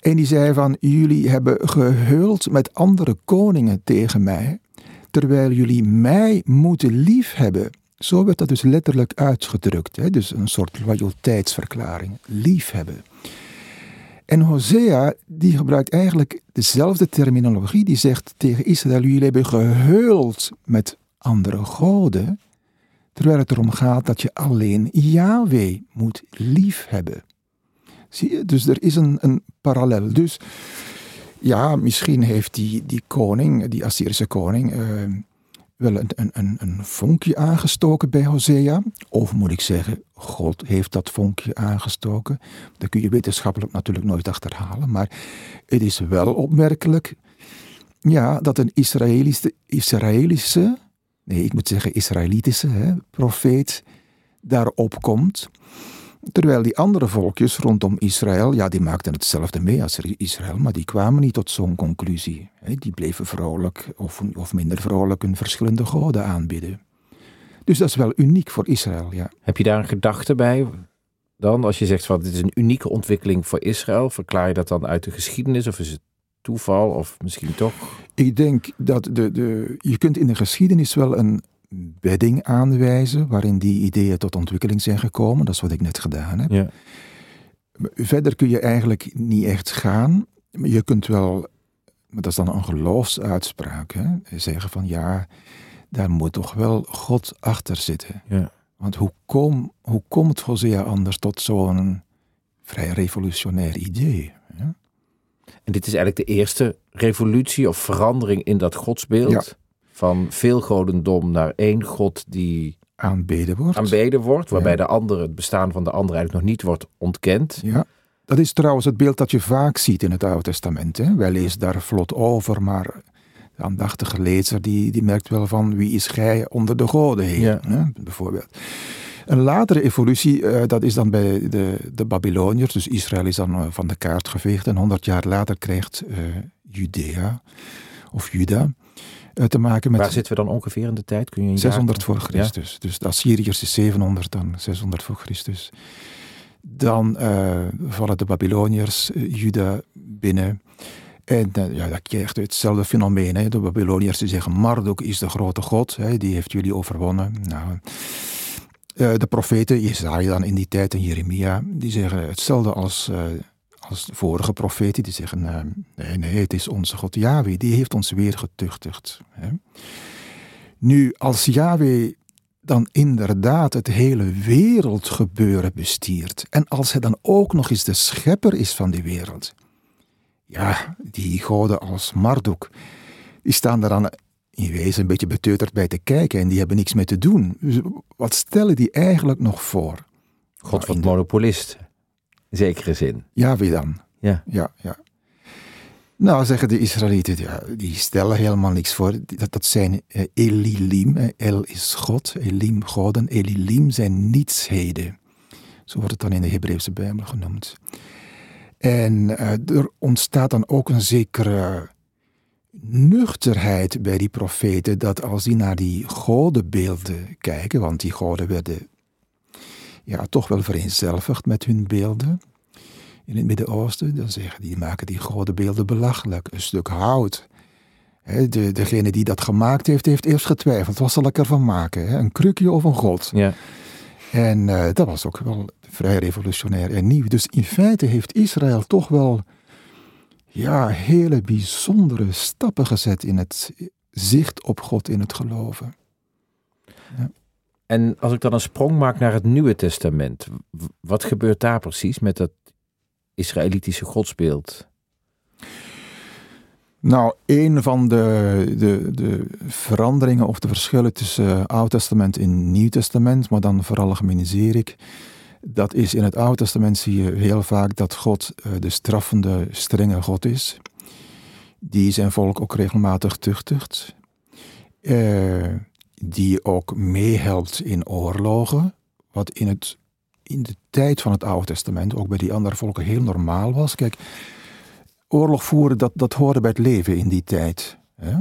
En 0.00 0.16
die 0.16 0.26
zei 0.26 0.52
van, 0.54 0.76
jullie 0.80 1.28
hebben 1.28 1.68
geheuld 1.68 2.50
met 2.50 2.74
andere 2.74 3.16
koningen 3.24 3.80
tegen 3.84 4.22
mij, 4.22 4.58
terwijl 5.10 5.50
jullie 5.50 5.82
mij 5.82 6.42
moeten 6.44 6.96
liefhebben. 6.96 7.70
Zo 7.98 8.24
werd 8.24 8.38
dat 8.38 8.48
dus 8.48 8.62
letterlijk 8.62 9.12
uitgedrukt, 9.14 9.96
hè, 9.96 10.10
dus 10.10 10.34
een 10.34 10.48
soort 10.48 10.80
loyaliteitsverklaring, 10.84 12.18
liefhebben. 12.26 13.04
En 14.24 14.40
Hosea, 14.40 15.14
die 15.26 15.56
gebruikt 15.56 15.90
eigenlijk 15.90 16.40
dezelfde 16.52 17.08
terminologie, 17.08 17.84
die 17.84 17.96
zegt 17.96 18.34
tegen 18.36 18.64
Israël, 18.64 19.02
jullie 19.02 19.22
hebben 19.22 19.46
geheuld 19.46 20.50
met 20.64 20.98
andere 21.18 21.64
goden, 21.64 22.40
terwijl 23.12 23.38
het 23.38 23.50
erom 23.50 23.70
gaat 23.70 24.06
dat 24.06 24.22
je 24.22 24.34
alleen 24.34 24.88
Yahweh 24.92 25.78
moet 25.92 26.22
liefhebben. 26.30 27.24
Zie 28.08 28.30
je, 28.30 28.44
dus 28.44 28.66
er 28.66 28.82
is 28.82 28.96
een, 28.96 29.18
een 29.20 29.42
parallel. 29.60 30.12
Dus 30.12 30.40
ja, 31.38 31.76
misschien 31.76 32.22
heeft 32.22 32.54
die, 32.54 32.86
die 32.86 33.02
koning, 33.06 33.68
die 33.68 33.84
Assyrische 33.84 34.26
koning, 34.26 34.74
uh, 34.74 35.02
wel 35.78 35.96
een, 35.96 36.30
een, 36.32 36.56
een 36.58 36.84
vonkje 36.84 37.36
aangestoken 37.36 38.10
bij 38.10 38.24
Hosea. 38.24 38.82
Of 39.08 39.32
moet 39.32 39.50
ik 39.50 39.60
zeggen, 39.60 40.02
God 40.12 40.66
heeft 40.66 40.92
dat 40.92 41.10
vonkje 41.10 41.54
aangestoken. 41.54 42.38
Dat 42.78 42.88
kun 42.88 43.00
je 43.00 43.08
wetenschappelijk 43.08 43.72
natuurlijk 43.72 44.06
nooit 44.06 44.28
achterhalen. 44.28 44.90
Maar 44.90 45.10
het 45.66 45.82
is 45.82 45.98
wel 45.98 46.34
opmerkelijk 46.34 47.14
ja, 48.00 48.40
dat 48.40 48.58
een 48.58 48.70
Israëlische, 48.74 49.54
Israëlische 49.66 50.78
nee, 51.28 51.44
ik 51.44 51.52
moet 51.54 51.68
zeggen 51.68 51.92
Israëlitische 51.92 52.68
hè, 52.68 52.94
profeet 53.10 53.82
daarop 54.40 55.00
komt. 55.00 55.50
Terwijl 56.32 56.62
die 56.62 56.76
andere 56.76 57.06
volkjes 57.06 57.56
rondom 57.56 57.96
Israël, 57.98 58.52
ja, 58.52 58.68
die 58.68 58.80
maakten 58.80 59.12
hetzelfde 59.12 59.60
mee 59.60 59.82
als 59.82 59.98
Israël, 60.16 60.56
maar 60.56 60.72
die 60.72 60.84
kwamen 60.84 61.20
niet 61.20 61.32
tot 61.32 61.50
zo'n 61.50 61.74
conclusie. 61.74 62.50
Die 62.64 62.92
bleven 62.92 63.26
vrolijk 63.26 63.92
of, 63.96 64.22
of 64.34 64.52
minder 64.52 64.80
vrolijk 64.80 65.22
hun 65.22 65.36
verschillende 65.36 65.86
goden 65.86 66.24
aanbidden. 66.24 66.80
Dus 67.64 67.78
dat 67.78 67.88
is 67.88 67.94
wel 67.94 68.12
uniek 68.16 68.50
voor 68.50 68.68
Israël, 68.68 69.08
ja. 69.12 69.30
Heb 69.40 69.56
je 69.56 69.62
daar 69.62 69.78
een 69.78 69.88
gedachte 69.88 70.34
bij 70.34 70.66
dan? 71.36 71.64
Als 71.64 71.78
je 71.78 71.86
zegt 71.86 72.06
van 72.06 72.22
dit 72.22 72.32
is 72.32 72.42
een 72.42 72.52
unieke 72.54 72.88
ontwikkeling 72.88 73.46
voor 73.46 73.60
Israël, 73.60 74.10
verklaar 74.10 74.48
je 74.48 74.54
dat 74.54 74.68
dan 74.68 74.86
uit 74.86 75.04
de 75.04 75.10
geschiedenis 75.10 75.66
of 75.66 75.78
is 75.78 75.90
het 75.90 76.00
toeval 76.40 76.90
of 76.90 77.16
misschien 77.22 77.54
toch? 77.54 77.72
Ik 78.14 78.36
denk 78.36 78.70
dat 78.76 79.08
de, 79.12 79.30
de, 79.32 79.74
je 79.78 79.98
kunt 79.98 80.16
in 80.16 80.26
de 80.26 80.34
geschiedenis 80.34 80.94
wel 80.94 81.18
een 81.18 81.42
bedding 81.68 82.42
aanwijzen 82.42 83.28
waarin 83.28 83.58
die 83.58 83.82
ideeën 83.82 84.18
tot 84.18 84.36
ontwikkeling 84.36 84.82
zijn 84.82 84.98
gekomen. 84.98 85.44
Dat 85.44 85.54
is 85.54 85.60
wat 85.60 85.72
ik 85.72 85.80
net 85.80 85.98
gedaan 85.98 86.38
heb. 86.38 86.50
Ja. 86.50 86.70
Verder 87.94 88.36
kun 88.36 88.48
je 88.48 88.60
eigenlijk 88.60 89.10
niet 89.14 89.44
echt 89.44 89.70
gaan. 89.70 90.26
Je 90.50 90.82
kunt 90.82 91.06
wel, 91.06 91.46
maar 92.08 92.22
dat 92.22 92.26
is 92.26 92.36
dan 92.36 92.48
een 92.48 92.64
geloofsuitspraak, 92.64 93.92
hè? 93.92 94.38
zeggen 94.38 94.70
van 94.70 94.86
ja, 94.86 95.26
daar 95.88 96.10
moet 96.10 96.32
toch 96.32 96.52
wel 96.52 96.82
God 96.88 97.32
achter 97.40 97.76
zitten. 97.76 98.22
Ja. 98.28 98.50
Want 98.76 98.94
hoe, 98.94 99.12
kom, 99.26 99.72
hoe 99.80 100.02
komt 100.08 100.40
Hosea 100.40 100.82
anders 100.82 101.18
tot 101.18 101.40
zo'n 101.40 102.02
vrij 102.62 102.88
revolutionair 102.88 103.76
idee? 103.76 104.36
En 105.68 105.74
dit 105.74 105.86
is 105.86 105.94
eigenlijk 105.94 106.28
de 106.28 106.34
eerste 106.34 106.76
revolutie 106.90 107.68
of 107.68 107.76
verandering 107.76 108.44
in 108.44 108.58
dat 108.58 108.74
godsbeeld. 108.74 109.30
Ja. 109.30 109.42
Van 109.98 110.26
veel 110.30 110.60
godendom 110.60 111.30
naar 111.30 111.52
één 111.56 111.84
god 111.84 112.24
die 112.28 112.78
aanbeden 112.94 113.56
wordt. 113.56 113.76
aanbeden 113.78 114.20
wordt 114.20 114.50
waarbij 114.50 114.70
Ja. 114.70 114.76
de 114.76 114.86
andere, 114.86 115.22
het 115.22 115.34
bestaan 115.34 115.72
van 115.72 115.84
de 115.84 115.90
ander 115.90 116.14
eigenlijk 116.16 116.44
nog 116.44 116.50
niet 116.54 116.62
wordt 116.62 116.86
ontkend. 116.98 117.60
Ja. 117.62 117.84
Dat 118.24 118.38
is 118.38 118.52
trouwens 118.52 118.84
het 118.84 118.96
beeld 118.96 119.16
dat 119.16 119.30
je 119.30 119.40
vaak 119.40 119.76
ziet 119.78 120.02
in 120.02 120.10
het 120.10 120.24
Oude 120.24 120.42
Testament. 120.42 120.96
Hè? 120.96 121.14
Wij 121.14 121.30
lezen 121.30 121.58
daar 121.58 121.80
vlot 121.82 122.14
over, 122.14 122.62
maar 122.62 123.02
De 123.56 123.62
aandachtige 123.64 124.20
lezer 124.22 124.62
die, 124.62 124.90
die 124.92 125.02
merkt 125.02 125.28
wel 125.28 125.46
van 125.46 125.76
wie 125.76 125.92
is 125.92 126.06
gij 126.06 126.48
onder 126.48 126.76
de 126.76 126.88
goden 126.88 127.24
heen, 127.24 127.40
Ja. 127.40 127.60
hè, 127.68 127.82
bijvoorbeeld. 128.02 128.46
Een 129.26 129.40
latere 129.40 129.82
evolutie, 129.82 130.46
eh, 130.46 130.66
dat 130.66 130.82
is 130.82 130.94
dan 130.94 131.10
bij 131.10 131.48
de, 131.48 131.76
de 131.92 132.04
Babyloniërs. 132.04 132.72
Dus 132.72 132.88
Israël 132.88 133.26
is 133.26 133.36
dan 133.36 133.54
eh, 133.54 133.66
van 133.70 133.86
de 133.86 133.96
kaart 133.96 134.28
geveegd. 134.28 134.66
En 134.66 134.76
100 134.76 135.04
jaar 135.04 135.24
later 135.26 135.58
krijgt 135.58 136.00
eh, 136.08 136.16
Judea, 136.70 137.42
of 138.12 138.32
Juda, 138.32 138.72
te 139.46 139.58
maken 139.58 139.90
met 139.90 140.00
Waar 140.00 140.12
zitten 140.12 140.36
we 140.36 140.42
dan 140.44 140.54
ongeveer 140.54 140.88
in 140.88 140.94
de 140.94 141.04
tijd? 141.04 141.30
Kun 141.30 141.44
je 141.44 141.50
een 141.50 141.58
600 141.58 141.96
jaar- 141.98 142.06
voor 142.06 142.20
Christus. 142.20 142.78
Dus 142.78 142.98
de 142.98 143.06
Assyriërs 143.06 143.62
is 143.62 143.72
700, 143.72 144.30
dan 144.30 144.54
600 144.56 145.02
voor 145.02 145.16
Christus. 145.16 145.70
Dan 146.60 147.16
eh, 147.16 147.66
vallen 147.88 148.16
de 148.16 148.24
Babyloniërs 148.24 149.12
eh, 149.12 149.34
Juda 149.34 149.80
binnen. 149.92 150.62
En 151.24 151.50
eh, 151.52 151.74
ja, 151.76 151.88
dat 151.88 152.02
krijgt 152.02 152.36
hetzelfde 152.36 152.84
fenomeen. 152.84 153.36
Hè. 153.36 153.48
De 153.48 153.58
Babyloniërs 153.58 154.18
die 154.18 154.28
zeggen, 154.28 154.52
Marduk 154.52 155.00
is 155.00 155.18
de 155.18 155.28
grote 155.28 155.62
god. 155.62 155.96
Hè, 155.96 156.16
die 156.16 156.34
heeft 156.34 156.52
jullie 156.52 156.74
overwonnen. 156.74 157.34
Nou, 157.42 157.78
eh, 158.98 159.14
de 159.16 159.26
profeten, 159.26 159.80
Jezaja 159.80 160.28
dan 160.28 160.44
in 160.44 160.54
die 160.54 160.68
tijd 160.68 160.94
en 160.94 161.00
Jeremia, 161.00 161.62
die 161.64 161.90
zeggen 161.90 162.28
hetzelfde 162.28 162.72
als, 162.72 163.08
eh, 163.12 163.22
als 163.88 164.06
de 164.06 164.14
vorige 164.14 164.52
profeten. 164.52 165.02
Die 165.02 165.12
zeggen, 165.12 165.46
eh, 165.46 165.60
nee, 166.06 166.16
nee, 166.18 166.36
het 166.36 166.52
is 166.52 166.68
onze 166.68 166.96
God 166.96 167.14
Yahweh. 167.14 167.56
Die 167.56 167.74
heeft 167.74 167.94
ons 167.94 168.10
weer 168.10 168.38
getuchtigd. 168.38 169.20
Hè. 169.30 169.48
Nu, 170.78 171.14
als 171.18 171.44
Yahweh 171.44 172.12
dan 172.60 172.88
inderdaad 172.92 173.72
het 173.72 173.86
hele 173.86 174.24
wereldgebeuren 174.32 175.70
bestiert. 175.74 176.46
En 176.50 176.68
als 176.68 176.92
hij 176.92 177.00
dan 177.00 177.18
ook 177.22 177.52
nog 177.52 177.70
eens 177.70 177.84
de 177.84 177.92
schepper 177.92 178.54
is 178.54 178.72
van 178.74 178.90
die 178.90 179.02
wereld. 179.02 179.54
Ja, 180.46 180.96
die 181.10 181.42
goden 181.42 181.80
als 181.80 182.12
Marduk, 182.12 182.70
die 183.42 183.52
staan 183.52 183.82
er 183.82 183.88
dan 183.88 184.10
in 184.50 184.72
wezen 184.72 185.00
een 185.00 185.06
beetje 185.06 185.26
beteuterd 185.26 185.72
bij 185.72 185.88
te 185.88 185.98
kijken 185.98 186.40
en 186.40 186.48
die 186.48 186.58
hebben 186.58 186.76
niks 186.76 186.94
mee 186.94 187.04
te 187.04 187.18
doen. 187.18 187.56
Dus 187.60 187.80
wat 188.16 188.34
stellen 188.34 188.76
die 188.76 188.90
eigenlijk 188.90 189.40
nog 189.40 189.62
voor? 189.62 190.04
God 190.56 190.86
Nou, 190.86 191.00
de- 191.00 191.06
monopolist. 191.06 191.76
In 192.50 192.56
zekere 192.56 192.94
zin. 192.94 193.24
Yahweh 193.32 193.70
dan? 193.70 194.00
Ja. 194.20 194.42
Ja, 194.46 194.72
ja. 194.82 194.96
Nou, 196.16 196.44
zeggen 196.44 196.68
de 196.68 196.78
Israëlieten, 196.78 197.36
ja, 197.36 197.62
die 197.76 197.94
stellen 197.94 198.36
helemaal 198.36 198.70
niks 198.70 198.94
voor. 198.94 199.12
Dat, 199.26 199.52
dat 199.52 199.64
zijn 199.64 200.02
eh, 200.06 200.24
Elilim. 200.34 201.16
El 201.36 201.62
is 201.62 201.94
God, 201.94 202.34
Elim 202.40 202.84
goden. 202.84 203.28
Elilim 203.28 203.90
zijn 203.90 204.30
nietsheden. 204.30 205.18
Zo 205.84 205.98
wordt 205.98 206.10
het 206.10 206.20
dan 206.20 206.32
in 206.32 206.42
de 206.42 206.48
Hebreeuwse 206.48 206.90
Bijbel 206.90 207.26
genoemd. 207.26 207.76
En 208.78 209.38
eh, 209.38 209.76
er 209.76 209.90
ontstaat 209.98 210.50
dan 210.50 210.68
ook 210.68 210.88
een 210.88 211.00
zekere 211.00 211.88
nuchterheid 212.80 214.02
bij 214.02 214.18
die 214.18 214.28
profeten, 214.28 214.98
dat 214.98 215.22
als 215.22 215.44
die 215.44 215.56
naar 215.56 215.76
die 215.76 216.08
godenbeelden 216.08 217.36
kijken, 217.38 217.80
want 217.80 218.00
die 218.00 218.12
goden 218.12 218.48
werden 218.48 218.88
ja, 220.08 220.26
toch 220.28 220.48
wel 220.48 220.62
vereenzelvigd 220.62 221.46
met 221.46 221.64
hun 221.64 221.86
beelden, 221.86 222.40
in 223.24 223.36
het 223.36 223.46
Midden-Oosten, 223.46 224.14
dan 224.14 224.28
zeggen 224.28 224.62
die, 224.62 224.76
maken 224.76 225.06
die 225.06 225.18
godenbeelden 225.18 225.86
belachelijk. 225.86 226.48
Een 226.52 226.60
stuk 226.60 226.86
hout. 226.86 227.48
De, 228.48 228.72
degene 228.72 229.10
die 229.10 229.24
dat 229.24 229.40
gemaakt 229.40 229.86
heeft, 229.86 230.06
heeft 230.06 230.24
eerst 230.24 230.46
getwijfeld. 230.46 230.98
Wat 230.98 231.12
zal 231.12 231.26
ik 231.26 231.38
ervan 231.38 231.64
maken? 231.64 232.12
Een 232.12 232.32
krukje 232.32 232.70
of 232.70 232.84
een 232.84 232.94
god? 232.94 233.30
Ja. 233.34 233.52
En 234.32 234.68
eh, 234.68 234.92
dat 234.92 235.06
was 235.06 235.26
ook 235.26 235.38
wel 235.38 235.68
vrij 235.80 236.18
revolutionair 236.18 236.94
en 236.94 237.06
nieuw. 237.06 237.26
Dus 237.26 237.46
in 237.46 237.64
feite 237.64 238.06
heeft 238.06 238.34
Israël 238.34 238.82
toch 238.86 239.08
wel 239.08 239.40
ja, 240.46 240.86
hele 240.86 241.40
bijzondere 241.40 242.32
stappen 242.32 242.86
gezet 242.86 243.24
in 243.24 243.36
het 243.36 243.72
zicht 244.10 244.64
op 244.64 244.80
God, 244.80 245.08
in 245.08 245.20
het 245.20 245.34
geloven. 245.34 245.94
En 247.88 248.16
als 248.18 248.32
ik 248.32 248.40
dan 248.40 248.52
een 248.52 248.60
sprong 248.60 248.98
maak 248.98 249.18
naar 249.18 249.32
het 249.32 249.44
Nieuwe 249.44 249.74
Testament, 249.74 250.46
wat 251.00 251.24
gebeurt 251.24 251.60
daar 251.60 251.78
precies 251.78 252.18
met 252.18 252.36
dat 252.36 252.50
Israëlitische 253.34 254.04
godsbeeld? 254.04 254.88
Nou, 257.00 257.34
een 257.46 257.82
van 257.82 258.08
de, 258.08 258.64
de, 258.78 259.10
de 259.10 259.46
veranderingen 259.66 260.46
of 260.46 260.58
de 260.58 260.68
verschillen 260.68 261.12
tussen 261.12 261.66
Oud 261.66 261.90
Testament 261.90 262.38
en 262.38 262.70
Nieuw 262.70 262.88
Testament, 262.88 263.50
maar 263.50 263.60
dan 263.60 263.84
veralgemeniseer 263.84 264.76
ik, 264.76 264.96
dat 265.60 265.94
is 265.94 266.14
in 266.14 266.22
het 266.22 266.36
Oude 266.36 266.56
Testament 266.56 266.98
zie 266.98 267.22
je 267.22 267.32
heel 267.32 267.62
vaak 267.62 267.96
dat 267.96 268.14
God 268.14 268.52
eh, 268.62 268.72
de 268.78 268.90
straffende, 268.90 269.68
strenge 269.70 270.22
God 270.22 270.44
is, 270.44 270.80
die 271.78 272.12
zijn 272.12 272.32
volk 272.32 272.60
ook 272.60 272.74
regelmatig 272.74 273.36
tuchtigt, 273.36 274.14
eh, 275.00 275.74
die 276.20 276.64
ook 276.64 276.96
meehelpt 276.96 277.80
in 277.80 278.08
oorlogen, 278.08 278.94
wat 279.32 279.50
in, 279.50 279.68
het, 279.68 279.98
in 280.42 280.62
de 280.62 280.76
tijd 280.90 281.20
van 281.20 281.32
het 281.32 281.44
Oude 281.44 281.66
Testament 281.66 282.14
ook 282.14 282.28
bij 282.28 282.38
die 282.38 282.52
andere 282.52 282.76
volken 282.76 283.04
heel 283.04 283.22
normaal 283.22 283.72
was. 283.72 283.94
Kijk, 283.94 284.16
oorlog 285.28 285.64
voeren, 285.64 285.98
dat, 285.98 286.12
dat 286.14 286.32
hoorde 286.32 286.60
bij 286.60 286.70
het 286.70 286.78
leven 286.78 287.16
in 287.16 287.28
die 287.28 287.44
tijd. 287.44 287.98
Hè? 288.16 288.34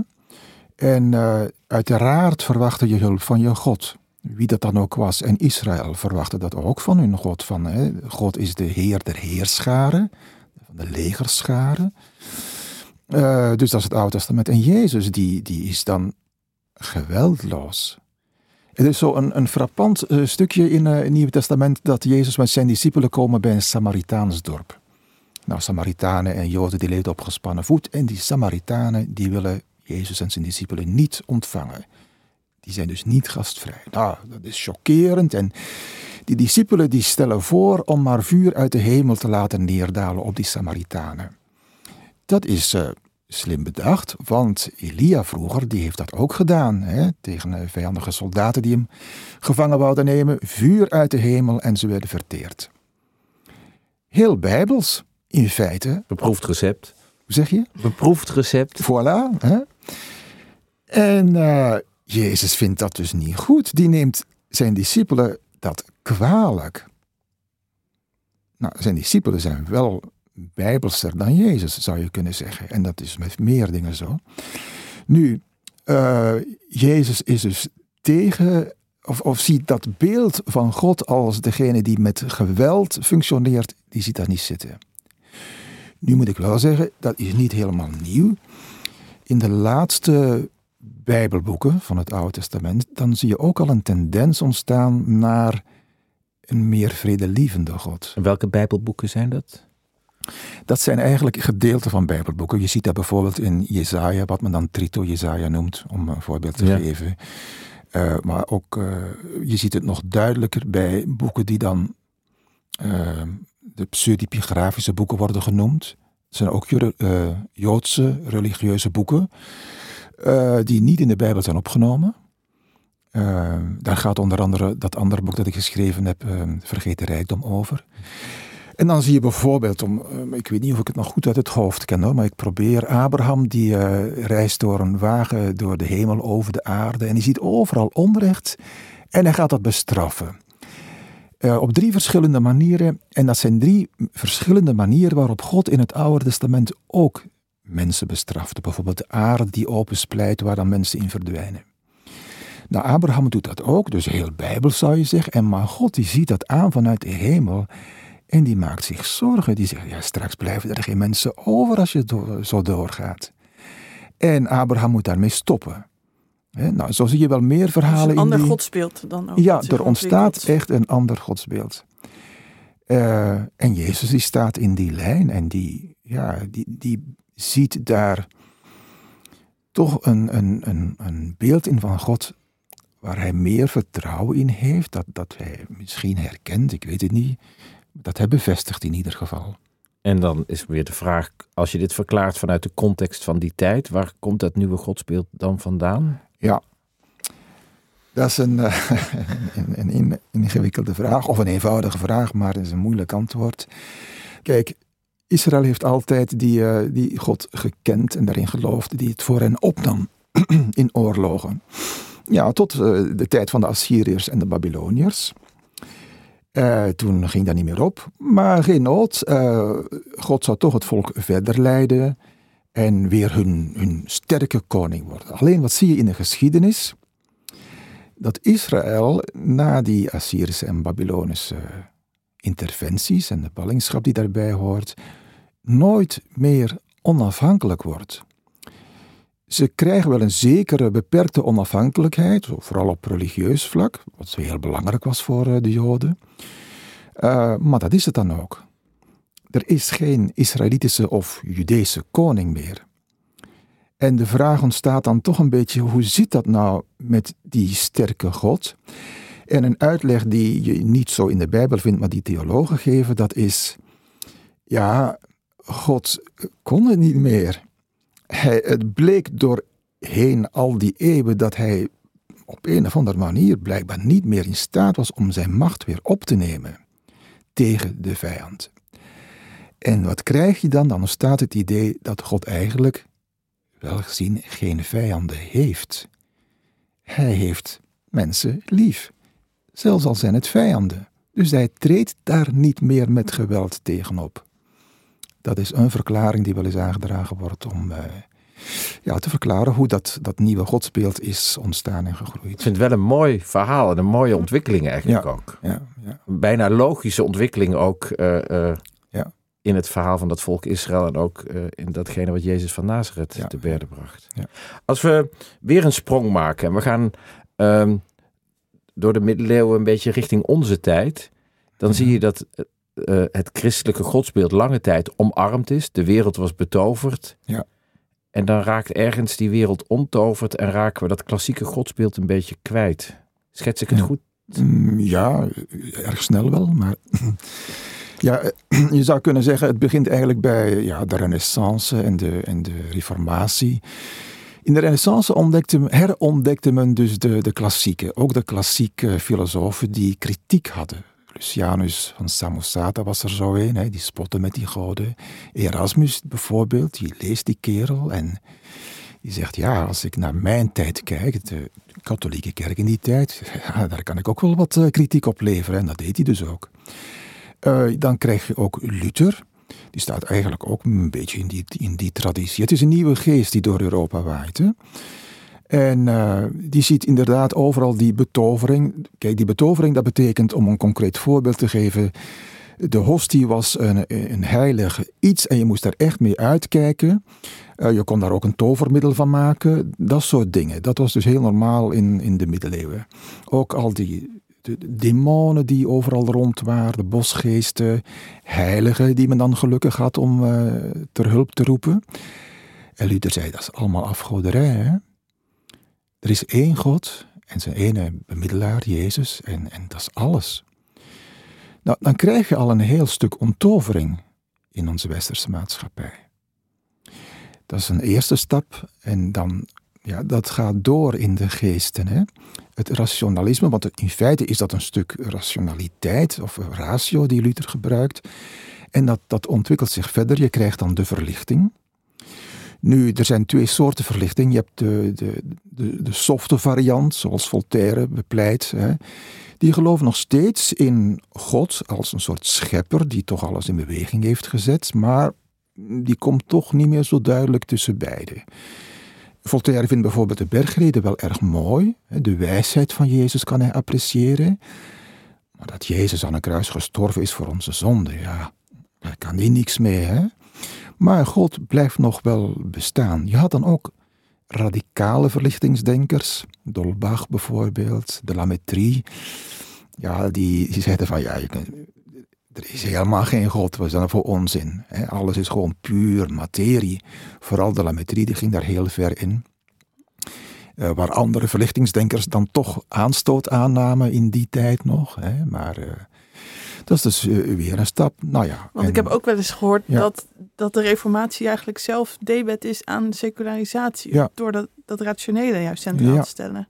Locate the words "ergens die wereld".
328.92-329.88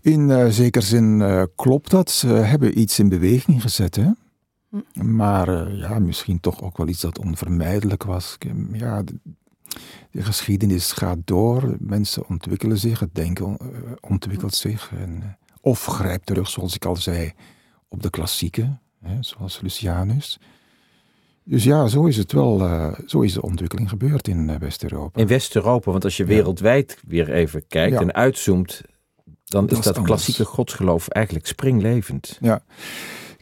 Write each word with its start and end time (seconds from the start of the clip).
In 0.00 0.28
uh, 0.28 0.46
zekere 0.48 0.84
zin 0.84 1.20
uh, 1.20 1.42
klopt 1.56 1.90
dat. 1.90 2.10
Ze 2.10 2.26
hebben 2.26 2.78
iets 2.78 2.98
in 2.98 3.08
beweging 3.08 3.62
gezet. 3.62 3.96
Hè? 3.96 4.10
Hm. 4.68 5.14
Maar 5.14 5.74
ja, 5.74 5.98
misschien 5.98 6.40
toch 6.40 6.62
ook 6.62 6.76
wel 6.76 6.88
iets 6.88 7.00
dat 7.00 7.18
onvermijdelijk 7.18 8.02
was. 8.02 8.38
Ja, 8.72 9.02
de, 9.02 9.14
de 10.10 10.22
geschiedenis 10.22 10.92
gaat 10.92 11.18
door. 11.24 11.76
Mensen 11.78 12.28
ontwikkelen 12.28 12.78
zich. 12.78 13.00
Het 13.00 13.14
denken 13.14 13.56
ontwikkelt 14.00 14.54
zich. 14.54 14.92
En, 14.98 15.38
of 15.60 15.84
grijpt 15.84 16.26
terug, 16.26 16.48
zoals 16.48 16.74
ik 16.74 16.84
al 16.84 16.96
zei, 16.96 17.32
op 17.88 18.02
de 18.02 18.10
klassieke 18.10 18.78
hè, 19.04 19.16
zoals 19.20 19.60
Lucianus. 19.60 20.38
Dus 21.44 21.64
ja, 21.64 21.86
zo 21.86 22.04
is 22.04 22.16
het 22.16 22.32
wel, 22.32 22.60
uh, 22.60 22.92
zo 23.06 23.20
is 23.20 23.32
de 23.32 23.42
ontwikkeling 23.42 23.88
gebeurd 23.88 24.28
in 24.28 24.48
uh, 24.48 24.56
West-Europa. 24.56 25.20
In 25.20 25.26
West-Europa, 25.26 25.90
want 25.90 26.04
als 26.04 26.16
je 26.16 26.24
wereldwijd 26.24 26.98
weer 27.06 27.32
even 27.32 27.66
kijkt 27.68 27.92
ja. 27.92 28.00
en 28.00 28.14
uitzoomt, 28.14 28.82
dan 29.44 29.66
dat 29.66 29.78
is 29.78 29.84
dat 29.84 30.02
klassieke 30.02 30.44
godsgeloof 30.44 31.08
eigenlijk 31.08 31.46
springlevend. 31.46 32.38
Ja. 32.40 32.62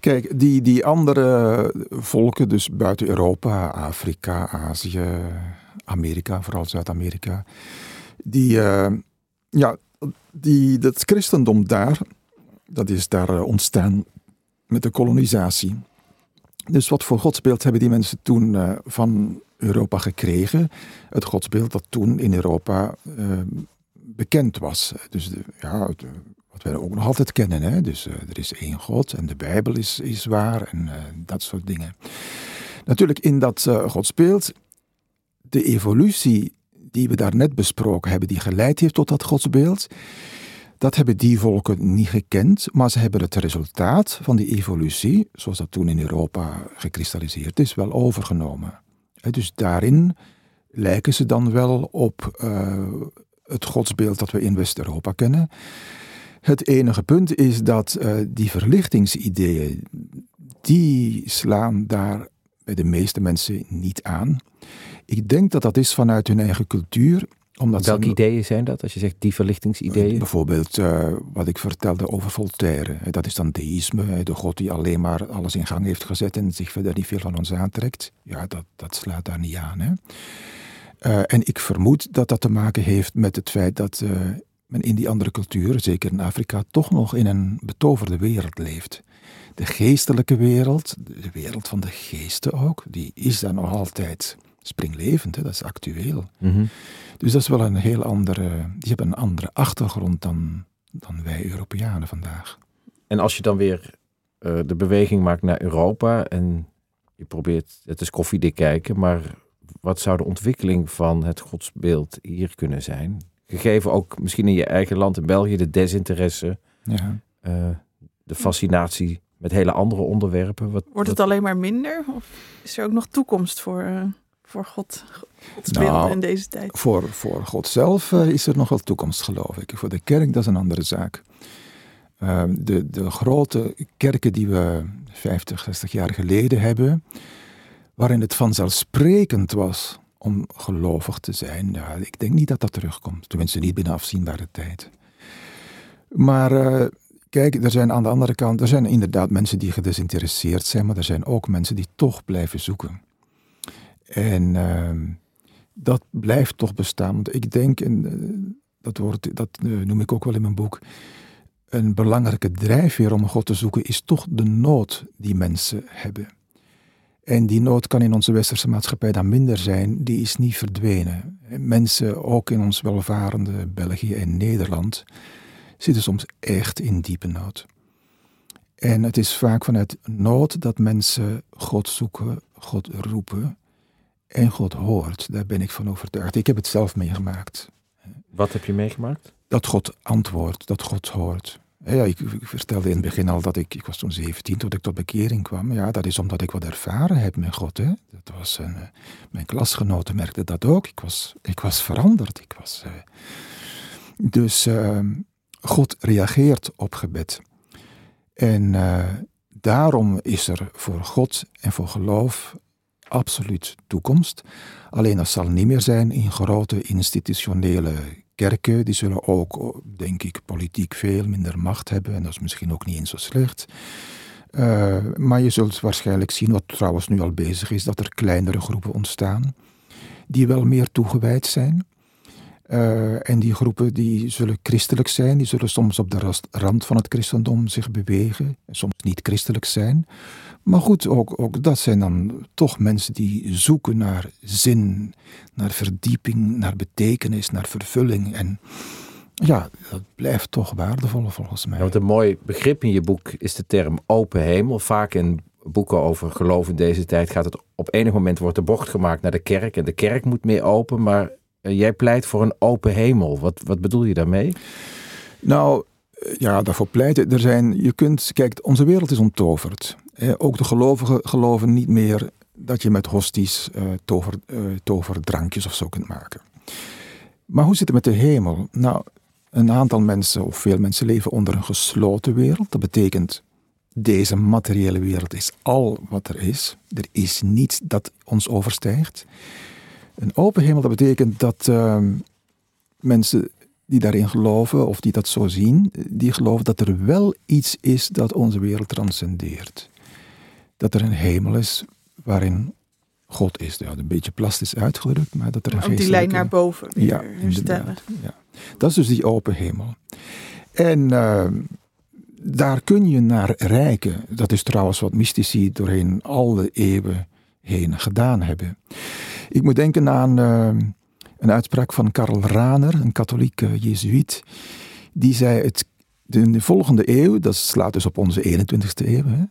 Kijk, 0.01 0.38
die, 0.38 0.62
die 0.62 0.87
andere 0.87 1.75
volken, 1.88 2.48
dus 2.48 2.68
buiten 2.68 3.09
Europa, 3.09 3.68
Afrika, 3.68 4.48
Azië, 4.48 5.07
Amerika, 5.85 6.42
vooral 6.42 6.64
Zuid-Amerika, 6.64 7.44
die, 8.25 8.57
uh, 8.57 8.87
ja, 9.48 9.77
die, 10.31 10.79
dat 10.79 11.03
christendom 11.05 11.66
daar, 11.66 11.98
dat 12.66 12.90
is 12.90 13.09
daar 13.09 13.42
ontstaan 13.42 14.05
met 14.72 14.82
de 14.82 14.90
kolonisatie. 14.90 15.80
Dus 16.70 16.88
wat 16.88 17.04
voor 17.04 17.18
godsbeeld 17.18 17.62
hebben 17.62 17.80
die 17.80 17.90
mensen 17.90 18.18
toen 18.22 18.54
uh, 18.54 18.72
van 18.85 19.42
Europa 19.56 19.98
gekregen? 19.98 20.68
Het 21.08 21.24
godsbeeld 21.24 21.72
dat 21.72 21.85
toen 21.88 22.18
in 22.18 22.35
Europa 22.35 22.94
uh, 23.18 23.40
bekend 23.92 24.58
was. 24.58 24.92
Dus 25.11 25.28
de, 25.28 25.44
ja, 25.61 25.87
het, 25.87 26.04
wat 26.50 26.62
wij 26.62 26.74
ook 26.74 26.94
nog 26.94 27.06
altijd 27.06 27.32
kennen. 27.32 27.62
Hè? 27.62 27.80
Dus 27.80 28.06
er 28.06 28.38
is 28.38 28.52
één 28.52 28.78
God 28.78 29.12
en 29.12 29.26
de 29.26 29.37
Bijbel 29.37 29.76
is, 29.76 30.00
is 30.00 30.24
waar 30.24 30.68
en 30.70 30.90
dat 31.26 31.42
soort 31.42 31.66
dingen. 31.66 31.96
Natuurlijk 32.85 33.18
in 33.18 33.38
dat 33.38 33.68
godsbeeld, 33.87 34.52
de 35.42 35.64
evolutie 35.64 36.54
die 36.90 37.08
we 37.08 37.16
daarnet 37.16 37.54
besproken 37.54 38.11
hebben, 38.11 38.28
die 38.28 38.40
geleid 38.40 38.78
heeft 38.80 38.94
tot 38.94 39.08
dat 39.08 39.22
godsbeeld, 39.22 39.87
dat 40.83 40.95
hebben 40.95 41.16
die 41.16 41.38
volken 41.38 41.95
niet 41.95 42.09
gekend, 42.09 42.66
maar 42.73 42.90
ze 42.90 42.99
hebben 42.99 43.21
het 43.21 43.35
resultaat 43.35 44.18
van 44.23 44.37
die 44.37 44.57
evolutie, 44.57 45.29
zoals 45.33 45.59
dat 45.59 45.71
toen 45.71 45.88
in 45.88 46.01
Europa 46.01 46.66
gekristalliseerd 46.75 47.61
is, 47.61 47.75
wel 47.75 47.92
overgenomen. 47.92 48.81
Dus 49.31 49.53
daarin 49.55 50.16
lijken 50.71 51.14
ze 51.14 51.27
dan 51.27 51.53
wel 51.53 51.88
op 51.92 52.37
uh, 52.45 52.92
het 53.42 53.64
godsbeeld 53.64 54.18
dat 54.18 54.31
we 54.31 54.40
in 54.40 54.55
West-Europa 54.55 55.12
kennen. 55.12 55.49
Het 56.40 56.68
enige 56.68 57.03
punt 57.03 57.37
is 57.37 57.62
dat 57.62 57.99
uh, 58.01 58.14
die 58.29 58.51
verlichtingsideeën, 58.51 59.87
die 60.61 61.31
slaan 61.31 61.87
daar 61.87 62.29
bij 62.64 62.75
de 62.75 62.85
meeste 62.85 63.21
mensen 63.21 63.64
niet 63.68 64.03
aan. 64.03 64.37
Ik 65.05 65.29
denk 65.29 65.51
dat 65.51 65.62
dat 65.62 65.77
is 65.77 65.95
vanuit 65.95 66.29
hun 66.29 66.40
eigen 66.40 66.66
cultuur 66.66 67.29
omdat 67.60 67.86
Welke 67.86 68.08
ideeën 68.08 68.44
zijn 68.44 68.64
dat, 68.64 68.82
als 68.82 68.94
je 68.94 69.00
zegt 69.00 69.14
die 69.18 69.34
verlichtingsideeën? 69.34 70.18
bijvoorbeeld 70.18 70.78
uh, 70.78 71.12
wat 71.32 71.48
ik 71.48 71.58
vertelde 71.58 72.08
over 72.08 72.30
Voltaire. 72.30 72.98
Dat 73.10 73.26
is 73.26 73.34
dan 73.34 73.50
deïsme, 73.50 74.22
de 74.22 74.34
god 74.34 74.56
die 74.56 74.72
alleen 74.72 75.00
maar 75.00 75.26
alles 75.26 75.56
in 75.56 75.66
gang 75.66 75.84
heeft 75.84 76.04
gezet 76.04 76.36
en 76.36 76.52
zich 76.52 76.72
verder 76.72 76.94
niet 76.94 77.06
veel 77.06 77.18
van 77.18 77.36
ons 77.36 77.52
aantrekt. 77.52 78.12
Ja, 78.22 78.46
dat, 78.46 78.64
dat 78.76 78.94
slaat 78.94 79.24
daar 79.24 79.38
niet 79.38 79.56
aan. 79.56 79.80
Hè? 79.80 79.92
Uh, 81.06 81.22
en 81.26 81.46
ik 81.46 81.58
vermoed 81.58 82.12
dat 82.12 82.28
dat 82.28 82.40
te 82.40 82.50
maken 82.50 82.82
heeft 82.82 83.14
met 83.14 83.36
het 83.36 83.50
feit 83.50 83.76
dat 83.76 84.00
uh, 84.04 84.10
men 84.66 84.80
in 84.80 84.94
die 84.94 85.08
andere 85.08 85.30
culturen, 85.30 85.80
zeker 85.80 86.12
in 86.12 86.20
Afrika, 86.20 86.62
toch 86.70 86.90
nog 86.90 87.14
in 87.14 87.26
een 87.26 87.58
betoverde 87.62 88.16
wereld 88.16 88.58
leeft. 88.58 89.02
De 89.54 89.66
geestelijke 89.66 90.36
wereld, 90.36 90.94
de 90.98 91.30
wereld 91.32 91.68
van 91.68 91.80
de 91.80 91.88
geesten 91.90 92.52
ook, 92.52 92.84
die 92.88 93.10
is 93.14 93.40
daar 93.40 93.54
nog 93.54 93.72
altijd 93.72 94.36
springlevend, 94.62 95.37
hè? 95.37 95.42
dat 95.42 95.53
is 95.53 95.62
actueel. 95.62 96.31
Mm 96.38 96.53
-hmm. 96.53 96.68
Dus 97.16 97.33
dat 97.33 97.40
is 97.40 97.48
wel 97.48 97.61
een 97.61 97.75
heel 97.75 98.03
andere, 98.03 98.48
die 98.79 98.88
hebben 98.88 99.07
een 99.07 99.14
andere 99.14 99.51
achtergrond 99.53 100.22
dan, 100.22 100.64
dan 100.90 101.22
wij 101.22 101.51
Europeanen 101.51 102.09
vandaag. 102.09 102.59
En 103.07 103.18
als 103.18 103.37
je 103.37 103.42
dan 103.42 103.57
weer 103.57 103.94
uh, 104.40 104.61
de 104.66 104.77
beweging 104.77 105.22
maakt 105.22 105.42
naar 105.42 105.62
Europa 105.62 106.25
en 106.25 106.68
je 107.14 107.25
probeert, 107.25 107.81
het 107.85 108.01
is 108.01 108.11
koffiedik 108.11 108.55
kijken, 108.55 108.98
maar 108.98 109.35
wat 109.81 110.01
zou 110.01 110.16
de 110.16 110.25
ontwikkeling 110.25 110.90
van 110.90 111.25
het 111.25 111.40
godsbeeld 111.40 112.18
hier 112.22 112.55
kunnen 112.55 112.83
zijn? 112.83 113.16
Gegeven 113.46 113.92
ook 113.92 114.18
misschien 114.20 114.48
in 114.48 114.55
je 114.55 114.64
eigen 114.64 114.96
land 114.96 115.16
in 115.16 115.27
België 115.27 115.57
de 115.57 115.70
desinteresse, 115.70 116.59
ja. 116.83 117.20
uh, 117.42 117.68
de 118.25 118.35
fascinatie 118.35 119.20
met 119.37 119.53
hele 119.53 119.72
andere 119.72 120.03
onderwerpen. 120.03 120.70
Wat, 120.70 120.85
Wordt 120.92 121.09
het 121.09 121.20
alleen 121.20 121.42
maar 121.42 121.57
minder 121.57 122.05
of 122.16 122.29
is 122.62 122.79
er 122.79 122.85
ook 122.85 122.92
nog 122.92 123.07
toekomst 123.07 123.61
voor, 123.61 123.83
uh, 123.83 124.05
voor 124.52 124.64
God, 124.64 125.04
nou, 125.64 126.10
in 126.10 126.20
deze 126.20 126.48
tijd? 126.48 126.78
Voor, 126.78 127.08
voor 127.08 127.46
God 127.46 127.66
zelf 127.66 128.12
uh, 128.12 128.28
is 128.28 128.46
er 128.46 128.56
nog 128.56 128.68
wel 128.68 128.78
toekomst, 128.78 129.22
geloof 129.22 129.56
ik. 129.56 129.72
Voor 129.74 129.88
de 129.88 130.00
kerk, 130.00 130.32
dat 130.32 130.42
is 130.42 130.48
een 130.48 130.56
andere 130.56 130.82
zaak. 130.82 131.22
Uh, 132.18 132.42
de, 132.48 132.90
de 132.90 133.10
grote 133.10 133.74
kerken 133.96 134.32
die 134.32 134.48
we 134.48 134.84
50, 135.10 135.62
60 135.62 135.92
jaar 135.92 136.14
geleden 136.14 136.60
hebben, 136.60 137.04
waarin 137.94 138.20
het 138.20 138.34
vanzelfsprekend 138.34 139.52
was 139.52 139.98
om 140.18 140.46
gelovig 140.54 141.18
te 141.18 141.32
zijn, 141.32 141.72
ja, 141.72 141.94
ik 141.94 142.18
denk 142.18 142.32
niet 142.32 142.48
dat 142.48 142.60
dat 142.60 142.72
terugkomt. 142.72 143.28
Tenminste, 143.28 143.58
niet 143.58 143.74
binnen 143.74 143.92
afzienbare 143.92 144.48
tijd. 144.50 144.90
Maar 146.08 146.52
uh, 146.52 146.86
kijk, 147.28 147.64
er 147.64 147.70
zijn 147.70 147.92
aan 147.92 148.02
de 148.02 148.08
andere 148.08 148.34
kant, 148.34 148.60
er 148.60 148.68
zijn 148.68 148.86
inderdaad 148.86 149.30
mensen 149.30 149.58
die 149.58 149.72
gedesinteresseerd 149.72 150.64
zijn, 150.64 150.86
maar 150.86 150.96
er 150.96 151.04
zijn 151.04 151.24
ook 151.24 151.48
mensen 151.48 151.76
die 151.76 151.86
toch 151.96 152.24
blijven 152.24 152.60
zoeken. 152.60 153.00
En 154.12 154.55
uh, 154.55 154.90
dat 155.72 156.05
blijft 156.11 156.59
toch 156.59 156.75
bestaan. 156.75 157.14
Want 157.14 157.35
ik 157.35 157.51
denk, 157.51 157.81
en 157.81 158.05
uh, 158.05 158.55
dat, 158.81 158.98
wordt, 158.98 159.37
dat 159.37 159.59
uh, 159.62 159.85
noem 159.85 160.01
ik 160.01 160.12
ook 160.12 160.25
wel 160.25 160.35
in 160.35 160.40
mijn 160.42 160.55
boek, 160.55 160.79
een 161.68 161.94
belangrijke 161.94 162.51
drijfveer 162.51 163.12
om 163.12 163.29
God 163.29 163.46
te 163.46 163.55
zoeken 163.55 163.83
is 163.83 164.01
toch 164.01 164.27
de 164.31 164.44
nood 164.44 165.07
die 165.16 165.35
mensen 165.35 165.83
hebben. 165.87 166.29
En 167.25 167.46
die 167.46 167.61
nood 167.61 167.87
kan 167.87 168.03
in 168.03 168.12
onze 168.12 168.33
westerse 168.33 168.68
maatschappij 168.68 169.12
dan 169.12 169.29
minder 169.29 169.59
zijn, 169.59 170.05
die 170.05 170.20
is 170.20 170.37
niet 170.37 170.57
verdwenen. 170.57 171.38
Mensen, 171.48 172.25
ook 172.25 172.51
in 172.51 172.61
ons 172.61 172.81
welvarende 172.81 173.66
België 173.66 174.14
en 174.14 174.37
Nederland, 174.37 175.05
zitten 175.77 176.03
soms 176.03 176.27
echt 176.40 176.81
in 176.81 177.01
diepe 177.01 177.27
nood. 177.27 177.66
En 178.75 179.03
het 179.03 179.16
is 179.16 179.37
vaak 179.37 179.64
vanuit 179.64 179.98
nood 180.05 180.61
dat 180.61 180.79
mensen 180.79 181.42
God 181.51 181.88
zoeken, 181.88 182.38
God 182.53 182.87
roepen 182.87 183.57
en 184.33 184.51
God 184.51 184.73
hoort. 184.73 185.33
Daar 185.33 185.47
ben 185.47 185.62
ik 185.62 185.71
van 185.71 185.90
overtuigd. 185.90 186.35
Ik 186.35 186.47
heb 186.47 186.57
het 186.57 186.66
zelf 186.66 186.97
meegemaakt. 186.97 187.71
Wat 188.31 188.53
heb 188.53 188.64
je 188.64 188.73
meegemaakt? 188.73 189.33
Dat 189.49 189.66
God 189.66 189.97
antwoordt, 190.03 190.66
dat 190.66 190.83
God 190.83 191.09
hoort. 191.09 191.61
Ja, 191.85 192.05
ik, 192.05 192.21
ik, 192.21 192.49
vertelde 192.49 192.88
in 192.88 192.97
het 192.97 193.05
begin 193.05 193.29
al 193.29 193.40
dat 193.40 193.57
ik, 193.57 193.75
ik 193.75 193.87
was 193.87 193.97
toen 193.97 194.12
17 194.12 194.57
toen 194.57 194.71
ik 194.71 194.81
tot 194.81 194.95
bekering 194.95 195.42
kwam. 195.42 195.73
Ja, 195.73 195.90
dat 195.90 196.07
is 196.07 196.18
omdat 196.18 196.42
ik 196.42 196.51
wat 196.51 196.64
ervaren 196.64 197.16
heb 197.16 197.37
met 197.37 197.55
God. 197.55 197.77
Hè. 197.77 197.92
Dat 198.11 198.37
was 198.37 198.59
een, 198.59 198.75
eh, 198.75 198.83
mijn 199.31 199.47
klasgenoten 199.47 200.16
merkten 200.16 200.47
dat 200.47 200.64
ook. 200.64 200.87
Ik 200.87 201.01
was, 201.01 201.35
ik 201.42 201.61
was 201.61 201.83
veranderd. 201.83 202.40
Ik 202.40 202.55
was, 202.59 202.83
uh, 202.87 202.92
dus 204.31 204.66
uh, 204.66 204.99
God 205.61 205.97
reageert 205.99 206.71
op 206.77 206.95
gebed. 206.95 207.40
En 208.35 208.73
uh, 208.73 209.05
daarom 209.49 210.18
is 210.23 210.49
er 210.49 210.71
voor 210.73 211.05
God 211.05 211.45
en 211.61 211.73
voor 211.73 211.88
geloof 211.88 212.57
absoluut 213.12 213.75
toekomst. 213.87 214.42
Alleen 214.90 215.16
dat 215.16 215.29
zal 215.29 215.48
niet 215.48 215.66
meer 215.66 215.81
zijn 215.81 216.11
in 216.11 216.31
grote 216.31 216.83
institutionele 216.83 217.94
kerken. 218.35 218.85
Die 218.85 218.94
zullen 218.94 219.29
ook, 219.29 219.81
denk 219.96 220.22
ik, 220.22 220.40
politiek 220.44 220.94
veel 220.94 221.27
minder 221.27 221.59
macht 221.59 221.88
hebben. 221.88 222.14
En 222.14 222.22
dat 222.22 222.33
is 222.33 222.38
misschien 222.38 222.72
ook 222.72 222.87
niet 222.87 222.96
eens 222.96 223.11
zo 223.11 223.16
slecht. 223.16 223.66
Uh, 224.51 224.96
maar 225.16 225.40
je 225.40 225.51
zult 225.51 225.81
waarschijnlijk 225.81 226.31
zien, 226.31 226.53
wat 226.53 226.62
trouwens 226.66 227.09
nu 227.09 227.20
al 227.20 227.31
bezig 227.31 227.70
is, 227.70 227.85
dat 227.85 227.98
er 227.98 228.09
kleinere 228.09 228.61
groepen 228.61 228.92
ontstaan. 228.92 229.55
Die 230.27 230.46
wel 230.46 230.64
meer 230.64 230.88
toegewijd 230.92 231.46
zijn. 231.46 231.87
Uh, 232.68 233.29
en 233.31 233.38
die 233.38 233.55
groepen 233.55 233.94
die 233.94 234.29
zullen 234.29 234.59
christelijk 234.62 235.09
zijn, 235.09 235.38
die 235.38 235.46
zullen 235.46 235.68
soms 235.68 235.98
op 235.98 236.11
de 236.11 236.33
rand 236.51 236.87
van 236.87 236.96
het 236.96 237.07
christendom 237.09 237.68
zich 237.68 237.90
bewegen, 237.90 238.57
soms 238.70 238.94
niet 239.05 239.20
christelijk 239.22 239.64
zijn. 239.64 240.07
Maar 240.62 240.81
goed, 240.81 241.09
ook, 241.09 241.40
ook 241.40 241.62
dat 241.62 241.79
zijn 241.79 241.98
dan 241.98 242.46
toch 242.55 242.79
mensen 242.79 243.14
die 243.14 243.57
zoeken 243.57 243.96
naar 243.96 244.31
zin, 244.40 245.14
naar 245.55 245.70
verdieping, 245.70 246.57
naar 246.57 246.77
betekenis, 246.77 247.51
naar 247.51 247.66
vervulling. 247.66 248.35
En 248.35 248.61
ja, 249.35 249.68
dat 249.90 250.03
blijft 250.14 250.51
toch 250.51 250.72
waardevol 250.77 251.29
volgens 251.29 251.66
mij. 251.66 251.77
Ja, 251.77 251.83
want 251.83 251.94
een 251.94 252.03
mooi 252.03 252.38
begrip 252.42 252.85
in 252.85 252.92
je 252.92 253.01
boek 253.01 253.33
is 253.38 253.55
de 253.55 253.66
term 253.66 253.98
open 254.07 254.42
hemel. 254.42 254.79
Vaak 254.79 255.14
in 255.14 255.40
boeken 255.62 255.98
over 255.98 256.31
geloof 256.31 256.68
in 256.68 256.77
deze 256.77 257.05
tijd 257.05 257.31
gaat 257.31 257.44
het 257.44 257.57
op 257.75 257.94
enig 257.94 258.12
moment 258.12 258.38
wordt 258.38 258.57
de 258.57 258.62
bocht 258.62 258.88
gemaakt 258.88 259.22
naar 259.22 259.31
de 259.31 259.38
kerk 259.38 259.77
en 259.77 259.85
de 259.85 259.92
kerk 259.92 260.25
moet 260.25 260.44
meer 260.44 260.62
open, 260.62 261.03
maar 261.03 261.31
eh, 261.61 261.79
jij 261.79 261.92
pleit 261.92 262.27
voor 262.27 262.42
een 262.42 262.55
open 262.59 262.92
hemel. 262.92 263.38
Wat, 263.38 263.61
wat 263.64 263.81
bedoel 263.81 264.05
je 264.05 264.14
daarmee? 264.14 264.53
Nou, 265.40 265.85
eh, 266.11 266.35
ja, 266.35 266.62
daarvoor 266.62 266.87
pleiten. 266.87 267.31
Er 267.31 267.38
zijn, 267.38 267.83
je 267.83 267.92
kunt, 267.92 268.31
kijk, 268.33 268.59
onze 268.62 268.85
wereld 268.85 269.11
is 269.11 269.18
onttoverd. 269.18 269.96
Ook 270.37 270.58
de 270.58 270.64
gelovigen 270.64 271.18
geloven 271.22 271.72
niet 271.72 271.88
meer 271.88 272.30
dat 272.54 272.82
je 272.82 272.90
met 272.90 273.06
hosties 273.06 273.68
uh, 273.74 273.82
tover, 274.04 274.35
uh, 274.46 274.76
toverdrankjes 274.82 275.66
of 275.66 275.74
zo 275.74 275.88
kunt 275.88 276.08
maken. 276.08 276.40
Maar 277.44 277.64
hoe 277.64 277.76
zit 277.76 277.88
het 277.88 278.04
met 278.04 278.04
de 278.04 278.20
hemel? 278.20 278.68
Nou, 278.70 279.02
een 279.50 279.70
aantal 279.70 280.00
mensen 280.00 280.44
of 280.44 280.56
veel 280.56 280.78
mensen 280.78 281.06
leven 281.06 281.30
onder 281.30 281.54
een 281.54 281.64
gesloten 281.64 282.35
wereld. 282.35 282.70
Dat 282.70 282.80
betekent, 282.80 283.42
deze 283.94 284.37
materiële 284.37 284.98
wereld 284.98 285.35
is 285.35 285.52
al 285.62 285.98
wat 286.08 286.28
er 286.28 286.40
is. 286.40 286.76
Er 286.88 287.06
is 287.12 287.42
niets 287.42 287.80
dat 287.82 288.12
ons 288.24 288.48
overstijgt. 288.48 289.24
Een 290.14 290.37
open 290.37 290.62
hemel, 290.62 290.80
dat 290.80 290.90
betekent 290.90 291.40
dat 291.40 291.66
uh, 291.70 291.98
mensen 293.00 293.50
die 293.87 294.00
daarin 294.00 294.28
geloven, 294.28 294.87
of 294.87 295.00
die 295.00 295.12
dat 295.12 295.28
zo 295.28 295.48
zien, 295.48 295.92
die 296.08 296.32
geloven 296.32 296.64
dat 296.64 296.80
er 296.80 297.04
wel 297.04 297.35
iets 297.46 297.76
is 297.80 298.08
dat 298.08 298.32
onze 298.32 298.58
wereld 298.58 298.88
transcendeert. 298.88 299.90
Dat 300.83 300.95
er 300.95 301.03
een 301.03 301.12
hemel 301.12 301.55
is 301.55 301.85
waarin 302.25 302.75
God 303.27 303.61
is. 303.61 303.77
Ja, 303.77 303.90
een 303.90 304.07
beetje 304.07 304.31
plastisch 304.31 304.75
uitgedrukt, 304.75 305.35
maar 305.35 305.51
dat 305.51 305.66
er 305.66 305.75
een 305.75 305.83
Ook 305.83 305.97
die 305.97 306.11
lijn 306.11 306.31
naar 306.31 306.49
boven 306.49 306.88
ja, 306.95 307.21
inderdaad, 307.21 308.03
ja. 308.23 308.35
Dat 308.79 308.90
is 308.90 308.97
dus 308.97 309.07
die 309.07 309.25
open 309.25 309.55
hemel. 309.55 309.95
En 310.73 311.12
uh, 311.12 311.47
daar 312.42 312.81
kun 312.81 313.09
je 313.09 313.21
naar 313.21 313.55
reiken. 313.57 314.25
Dat 314.29 314.53
is 314.53 314.62
trouwens 314.62 315.01
wat 315.01 315.14
mystici 315.14 315.73
doorheen 315.73 316.23
al 316.23 316.55
de 316.55 316.71
eeuwen 316.73 317.29
heen 317.61 317.99
gedaan 317.99 318.42
hebben. 318.42 318.77
Ik 319.49 319.62
moet 319.62 319.77
denken 319.77 320.09
aan 320.09 320.40
uh, 320.40 320.66
een 321.38 321.51
uitspraak 321.51 321.92
van 321.92 322.11
Karl 322.11 322.40
Rahner, 322.40 322.95
een 322.95 323.12
katholieke 323.12 323.79
jezuïet. 323.79 324.42
Die 325.12 325.35
zei, 325.35 325.62
het, 325.62 325.85
in 326.27 326.53
de 326.53 326.61
volgende 326.61 327.21
eeuw, 327.21 327.38
dat 327.38 327.55
slaat 327.55 327.92
dus 327.92 328.07
op 328.07 328.18
onze 328.18 328.66
21ste 328.66 329.07
eeuw, 329.07 329.25
hè, 329.27 329.45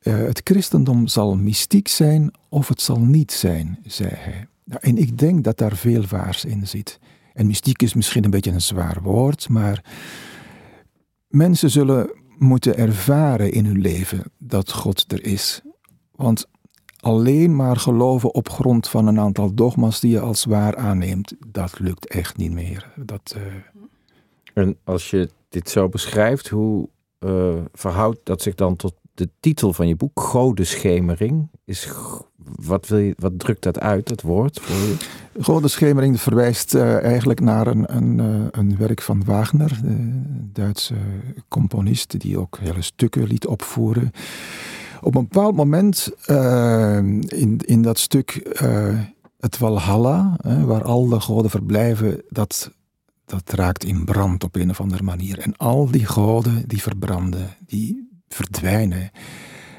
het 0.00 0.40
christendom 0.44 1.06
zal 1.06 1.36
mystiek 1.36 1.88
zijn 1.88 2.30
of 2.48 2.68
het 2.68 2.80
zal 2.80 3.00
niet 3.00 3.32
zijn, 3.32 3.78
zei 3.84 4.10
hij. 4.12 4.46
Nou, 4.64 4.80
en 4.82 4.98
ik 4.98 5.18
denk 5.18 5.44
dat 5.44 5.58
daar 5.58 5.76
veel 5.76 6.04
waars 6.06 6.44
in 6.44 6.66
zit. 6.66 6.98
En 7.32 7.46
mystiek 7.46 7.82
is 7.82 7.94
misschien 7.94 8.24
een 8.24 8.30
beetje 8.30 8.50
een 8.50 8.60
zwaar 8.60 9.02
woord, 9.02 9.48
maar 9.48 9.84
mensen 11.28 11.70
zullen 11.70 12.10
moeten 12.38 12.76
ervaren 12.76 13.52
in 13.52 13.64
hun 13.64 13.80
leven 13.80 14.22
dat 14.38 14.72
God 14.72 15.12
er 15.12 15.24
is. 15.24 15.60
Want 16.10 16.48
alleen 16.96 17.56
maar 17.56 17.76
geloven 17.76 18.34
op 18.34 18.48
grond 18.48 18.88
van 18.88 19.06
een 19.06 19.20
aantal 19.20 19.54
dogma's 19.54 20.00
die 20.00 20.10
je 20.10 20.20
als 20.20 20.44
waar 20.44 20.76
aanneemt, 20.76 21.34
dat 21.46 21.78
lukt 21.78 22.06
echt 22.06 22.36
niet 22.36 22.52
meer. 22.52 22.92
Dat, 22.96 23.34
uh... 23.36 23.42
En 24.54 24.76
als 24.84 25.10
je 25.10 25.30
dit 25.48 25.70
zo 25.70 25.88
beschrijft, 25.88 26.48
hoe 26.48 26.88
uh, 27.20 27.54
verhoudt 27.72 28.18
dat 28.22 28.42
zich 28.42 28.54
dan 28.54 28.76
tot 28.76 28.94
de 29.20 29.30
titel 29.40 29.72
van 29.72 29.88
je 29.88 29.96
boek, 29.96 30.20
Godeschemering? 30.20 31.48
Is, 31.64 31.88
wat, 32.44 32.88
wil 32.88 32.98
je, 32.98 33.14
wat 33.18 33.38
drukt 33.38 33.62
dat 33.62 33.80
uit, 33.80 34.08
dat 34.08 34.22
woord? 34.22 34.60
Voor 34.60 34.76
je? 34.76 34.96
Godeschemering 35.40 36.20
verwijst 36.20 36.74
uh, 36.74 37.02
eigenlijk 37.02 37.40
naar 37.40 37.66
een, 37.66 37.96
een, 37.96 38.18
een 38.50 38.76
werk 38.76 39.02
van 39.02 39.24
Wagner, 39.24 39.80
de 39.82 40.50
Duitse 40.52 40.94
componist, 41.48 42.20
die 42.20 42.38
ook 42.38 42.58
hele 42.58 42.82
stukken 42.82 43.26
liet 43.26 43.46
opvoeren. 43.46 44.10
Op 45.00 45.14
een 45.14 45.28
bepaald 45.28 45.56
moment 45.56 46.10
uh, 46.26 46.96
in, 46.96 47.58
in 47.58 47.82
dat 47.82 47.98
stuk 47.98 48.58
het 49.38 49.56
Valhalla, 49.56 50.36
uh, 50.46 50.64
waar 50.64 50.82
al 50.82 51.08
de 51.08 51.20
goden 51.20 51.50
verblijven, 51.50 52.22
dat, 52.28 52.72
dat 53.24 53.52
raakt 53.52 53.84
in 53.84 54.04
brand 54.04 54.44
op 54.44 54.56
een 54.56 54.70
of 54.70 54.80
andere 54.80 55.02
manier. 55.02 55.38
En 55.38 55.56
al 55.56 55.90
die 55.90 56.06
goden 56.06 56.68
die 56.68 56.82
verbranden, 56.82 57.56
die 57.66 58.09
verdwijnen. 58.34 59.10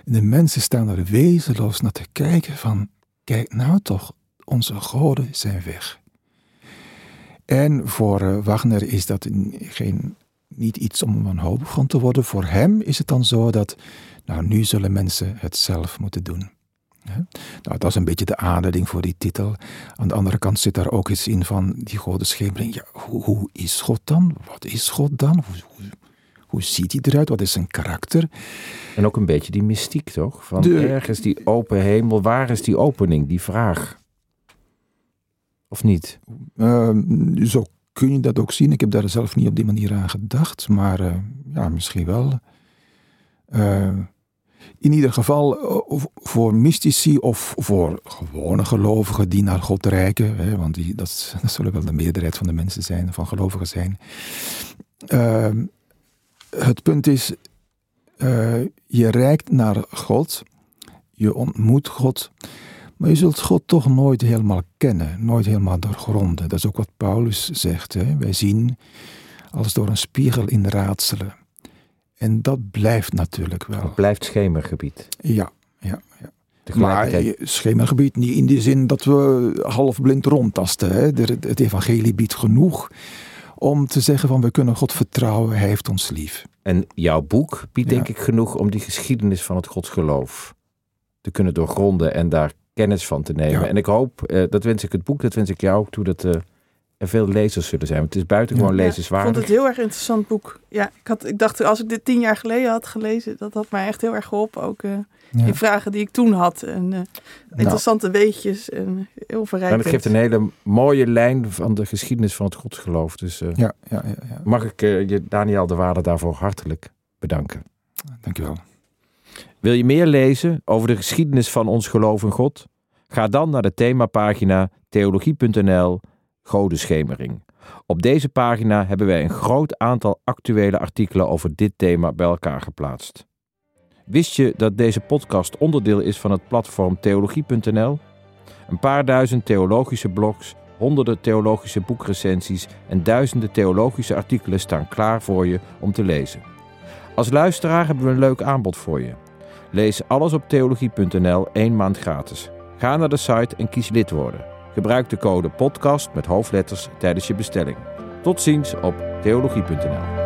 En 0.06 0.14
de 0.14 0.22
mensen 0.22 0.62
staan 0.62 0.90
er 0.90 1.04
wezenloos 1.04 1.82
naar 1.82 1.92
te 1.92 2.06
kijken 2.12 2.58
van, 2.58 2.90
kijk 3.24 3.54
nou 3.54 3.80
toch, 3.80 4.14
onze 4.44 4.74
goden 4.74 5.28
zijn 5.32 5.62
weg. 5.66 6.00
En 7.46 7.88
voor 7.88 8.44
Wagner 8.44 8.84
is 8.84 9.06
dat 9.06 9.28
geen, 9.60 10.16
niet 10.48 10.78
iets 10.78 11.04
om 11.04 11.24
wanhopig 11.24 11.72
van 11.72 11.88
te 11.88 12.00
worden. 12.00 12.24
Voor 12.24 12.46
hem 12.46 12.82
is 12.82 12.98
het 12.98 13.08
dan 13.08 13.26
zo 13.26 13.52
dat 13.52 13.76
nou, 14.26 14.48
nu 14.48 14.64
zullen 14.64 14.92
mensen 14.92 15.38
het 15.38 15.58
zelf 15.58 16.00
moeten 16.00 16.24
doen. 16.24 16.50
Nou, 17.62 17.78
dat 17.78 17.86
is 17.86 17.96
een 17.96 18.06
beetje 18.06 18.26
de 18.26 18.38
aanleiding 18.38 18.90
voor 18.90 19.02
die 19.02 19.16
titel. 19.18 19.56
Aan 19.96 20.08
de 20.08 20.14
andere 20.14 20.38
kant 20.38 20.60
zit 20.60 20.74
daar 20.74 20.92
ook 20.92 21.10
iets 21.10 21.28
in 21.28 21.46
van 21.46 21.74
die 21.78 21.98
godenschemering. 21.98 22.74
Ja, 22.74 22.86
hoe, 22.92 23.24
hoe, 23.24 23.50
is 23.52 23.82
God 23.82 24.02
dan? 24.04 24.36
Wat 24.48 24.66
is 24.66 24.90
God 24.90 25.18
dan? 25.18 25.44
Hoe, 25.48 25.56
hoe, 25.76 25.86
ziet 26.60 26.92
hij 26.92 27.02
eruit? 27.04 27.30
Wat 27.30 27.42
is 27.42 27.52
zijn 27.52 27.68
karakter? 27.68 28.30
En 28.96 29.06
ook 29.06 29.18
een 29.18 29.26
beetje 29.26 29.52
die 29.52 29.64
mystiek, 29.64 30.10
toch? 30.10 30.46
Van 30.46 30.62
de, 30.62 30.88
ergens 30.88 31.20
die 31.20 31.46
open 31.46 31.82
hemel. 31.82 32.22
Waar 32.22 32.50
is 32.50 32.62
die 32.62 32.78
opening, 32.78 33.28
die 33.28 33.42
vraag? 33.42 34.00
Of 35.68 35.84
niet? 35.84 36.20
Uh, 36.56 36.98
zo 37.44 37.64
kun 37.94 38.12
je 38.12 38.20
dat 38.20 38.40
ook 38.40 38.52
zien. 38.52 38.72
Ik 38.72 38.80
heb 38.80 38.92
daar 38.92 39.10
zelf 39.10 39.36
niet 39.36 39.48
op 39.48 39.56
die 39.56 39.66
manier 39.66 39.94
aan 39.94 40.10
gedacht. 40.10 40.68
Maar 40.70 41.00
uh, 41.00 41.16
ja, 41.54 41.70
misschien 41.70 42.06
wel. 42.06 42.40
Uh, 43.50 43.98
in 44.80 44.94
ieder 44.94 45.14
geval 45.14 45.58
uh, 45.92 46.04
voor 46.16 46.56
mystici 46.56 47.18
of 47.18 47.56
voor 47.58 48.00
gewone 48.04 48.66
gelovigen 48.66 49.30
die 49.30 49.44
naar 49.44 49.62
God 49.62 49.86
reiken, 49.86 50.36
hè, 50.36 50.58
want 50.58 50.74
die, 50.74 50.96
dat, 50.96 51.36
dat 51.42 51.52
zullen 51.52 51.72
wel 51.72 51.86
de 51.86 51.94
meerderheid 51.94 52.38
van 52.38 52.48
de 52.48 52.54
mensen 52.54 52.84
zijn, 52.84 53.14
van 53.14 53.28
gelovigen 53.28 53.68
zijn. 53.68 53.98
Het 56.58 56.84
punt 56.84 57.08
is, 57.08 57.34
je 58.86 59.10
reikt 59.10 59.52
naar 59.52 59.84
God, 59.90 60.44
je 61.12 61.34
ontmoet 61.34 61.88
God, 61.88 62.32
maar 62.98 63.10
je 63.10 63.16
zult 63.16 63.40
God 63.40 63.62
toch 63.66 63.88
nooit 63.88 64.22
helemaal 64.22 64.62
kennen, 64.78 65.26
nooit 65.26 65.46
helemaal 65.46 65.80
doorgronden. 65.80 66.50
Dat 66.50 66.58
is 66.58 66.68
ook 66.68 66.78
wat 66.78 66.92
Paulus 66.98 67.50
zegt. 67.50 67.94
Hè? 67.94 68.18
Wij 68.18 68.34
zien 68.34 68.78
als 69.52 69.74
door 69.74 69.88
een 69.88 69.98
spiegel 69.98 70.48
in 70.48 70.68
raadselen. 70.68 71.36
En 72.18 72.42
dat 72.42 72.72
blijft 72.72 73.14
natuurlijk 73.14 73.66
wel. 73.68 73.82
Het 73.82 73.96
blijft 73.96 74.26
schemergebied. 74.26 75.08
Ja, 75.20 75.52
ja, 75.80 76.02
ja. 76.20 76.32
Maar 76.76 77.12
schemergebied 77.40 78.16
niet 78.16 78.36
in 78.36 78.46
die 78.46 78.62
zin 78.62 78.88
dat 78.88 79.04
we 79.04 79.52
half 79.68 80.02
blind 80.02 80.26
rondtasten. 80.26 80.92
Hè. 80.92 81.02
Het 81.26 81.60
evangelie 81.60 82.14
biedt 82.14 82.36
genoeg 82.36 82.90
om 83.62 83.88
te 83.88 84.02
zeggen 84.02 84.30
van 84.30 84.42
we 84.42 84.52
kunnen 84.52 84.76
God 84.76 84.92
vertrouwen, 84.94 85.58
hij 85.58 85.68
heeft 85.68 85.90
ons 85.90 86.10
lief. 86.10 86.46
En 86.62 86.86
jouw 86.94 87.22
boek 87.22 87.64
biedt 87.72 87.90
denk 87.90 88.08
ik 88.08 88.18
genoeg 88.18 88.56
om 88.56 88.72
die 88.72 88.80
geschiedenis 88.80 89.44
van 89.44 89.56
het 89.56 89.68
godsgeloof 89.68 90.56
te 91.22 91.32
kunnen 91.32 91.54
doorgronden 91.54 92.14
en 92.14 92.30
daar 92.30 92.52
kennis 92.74 93.08
van 93.08 93.24
te 93.24 93.34
nemen. 93.34 93.62
Ja. 93.62 93.68
En 93.68 93.78
ik 93.78 93.86
hoop, 93.86 94.22
uh, 94.26 94.44
dat 94.50 94.64
wens 94.64 94.84
ik 94.84 94.92
het 94.92 95.04
boek, 95.04 95.22
dat 95.22 95.34
wens 95.34 95.50
ik 95.50 95.62
jou 95.62 95.86
toe, 95.90 96.04
dat 96.04 96.24
uh, 96.24 96.32
er 96.98 97.08
veel 97.08 97.28
lezers 97.28 97.68
zullen 97.68 97.88
zijn. 97.88 98.00
Want 98.00 98.14
het 98.14 98.22
is 98.22 98.28
buitengewoon 98.28 98.76
ja, 98.76 98.84
lezerswaardig. 98.84 99.30
ik 99.30 99.36
vond 99.36 99.48
het 99.48 99.58
heel 99.58 99.68
erg 99.68 99.78
interessant 99.78 100.28
boek. 100.28 100.60
Ja, 100.68 100.88
ik, 100.88 101.08
had, 101.08 101.26
ik 101.26 101.38
dacht 101.38 101.64
als 101.64 101.82
ik 101.82 101.90
dit 101.90 102.06
tien 102.06 102.20
jaar 102.20 102.38
geleden 102.38 102.72
had 102.72 102.88
gelezen, 102.88 103.36
dat 103.38 103.54
had 103.54 103.70
mij 103.70 103.88
echt 103.88 104.02
heel 104.02 104.16
erg 104.16 104.26
geholpen. 104.26 104.62
Ook 104.62 104.84
uh, 104.84 104.98
in 105.38 105.56
vragen 105.56 105.92
die 105.92 106.02
ik 106.02 106.10
toen 106.10 106.34
had. 106.34 106.64
En 106.64 106.92
uh, 106.92 107.00
interessante 107.56 108.12
weetjes 108.12 108.70
en 108.70 109.10
heel 109.28 109.46
verrijkend. 109.46 109.80
En 109.80 109.92
het 109.92 109.96
geeft 109.96 110.06
een 110.06 110.22
hele 110.22 110.50
mooie 110.64 111.08
lijn 111.08 111.52
van 111.52 111.74
de 111.74 111.86
geschiedenis 111.86 112.36
van 112.36 112.46
het 112.46 112.56
godsgeloof. 112.56 113.16
Dus 113.16 113.42
uh, 113.42 113.50
ja, 113.54 113.74
ja, 113.90 114.04
ja, 114.06 114.16
ja, 114.30 114.42
mag 114.44 114.64
ik 114.64 114.82
je, 114.82 115.24
Daniel 115.28 115.68
de 115.68 115.76
Waarde, 115.76 116.02
daarvoor 116.02 116.34
hartelijk 116.34 116.92
bedanken. 117.20 117.64
Dankjewel. 118.22 118.56
Wil 119.60 119.74
je 119.74 119.86
meer 119.86 120.06
lezen 120.06 120.62
over 120.66 120.88
de 120.88 120.96
geschiedenis 120.96 121.50
van 121.50 121.68
ons 121.68 121.88
geloof 121.88 122.24
in 122.24 122.32
God? 122.32 122.66
Ga 123.08 123.28
dan 123.28 123.50
naar 123.50 123.62
de 123.62 123.74
themapagina 123.74 124.70
theologie.nl 124.90 126.00
Godenschemering. 126.42 127.44
Op 127.86 128.02
deze 128.02 128.30
pagina 128.30 128.86
hebben 128.86 129.08
wij 129.08 129.24
een 129.24 129.30
groot 129.30 129.78
aantal 129.78 130.22
actuele 130.24 130.80
artikelen 130.80 131.30
over 131.30 131.56
dit 131.56 131.74
thema 131.76 132.14
bij 132.14 132.28
elkaar 132.28 132.62
geplaatst. 132.62 133.26
Wist 134.12 134.36
je 134.36 134.54
dat 134.58 134.78
deze 134.78 135.00
podcast 135.00 135.58
onderdeel 135.58 136.00
is 136.00 136.20
van 136.20 136.32
het 136.32 136.48
platform 136.48 137.00
theologie.nl? 137.00 138.00
Een 138.70 138.80
paar 138.80 139.06
duizend 139.06 139.46
theologische 139.46 140.10
blogs, 140.10 140.56
honderden 140.78 141.22
theologische 141.22 141.82
boekrecensies 141.82 142.68
en 142.88 143.04
duizenden 143.04 143.52
theologische 143.52 144.16
artikelen 144.16 144.60
staan 144.60 144.88
klaar 144.88 145.22
voor 145.22 145.48
je 145.48 145.60
om 145.80 145.92
te 145.92 146.04
lezen. 146.04 146.42
Als 147.16 147.32
luisteraar 147.32 147.86
hebben 147.86 148.06
we 148.06 148.12
een 148.12 148.20
leuk 148.20 148.42
aanbod 148.42 148.78
voor 148.78 149.02
je. 149.02 149.14
Lees 149.70 150.02
alles 150.08 150.34
op 150.34 150.50
theologie.nl 150.50 151.48
één 151.54 151.76
maand 151.76 151.98
gratis. 151.98 152.50
Ga 152.78 152.98
naar 152.98 153.10
de 153.10 153.18
site 153.18 153.56
en 153.56 153.70
kies 153.70 153.90
lid 153.90 154.12
worden. 154.12 154.46
Gebruik 154.74 155.10
de 155.10 155.18
code 155.18 155.50
podcast 155.50 156.10
met 156.14 156.26
hoofdletters 156.26 156.88
tijdens 156.98 157.28
je 157.28 157.36
bestelling. 157.36 157.78
Tot 158.22 158.42
ziens 158.42 158.74
op 158.82 158.96
theologie.nl. 159.22 160.21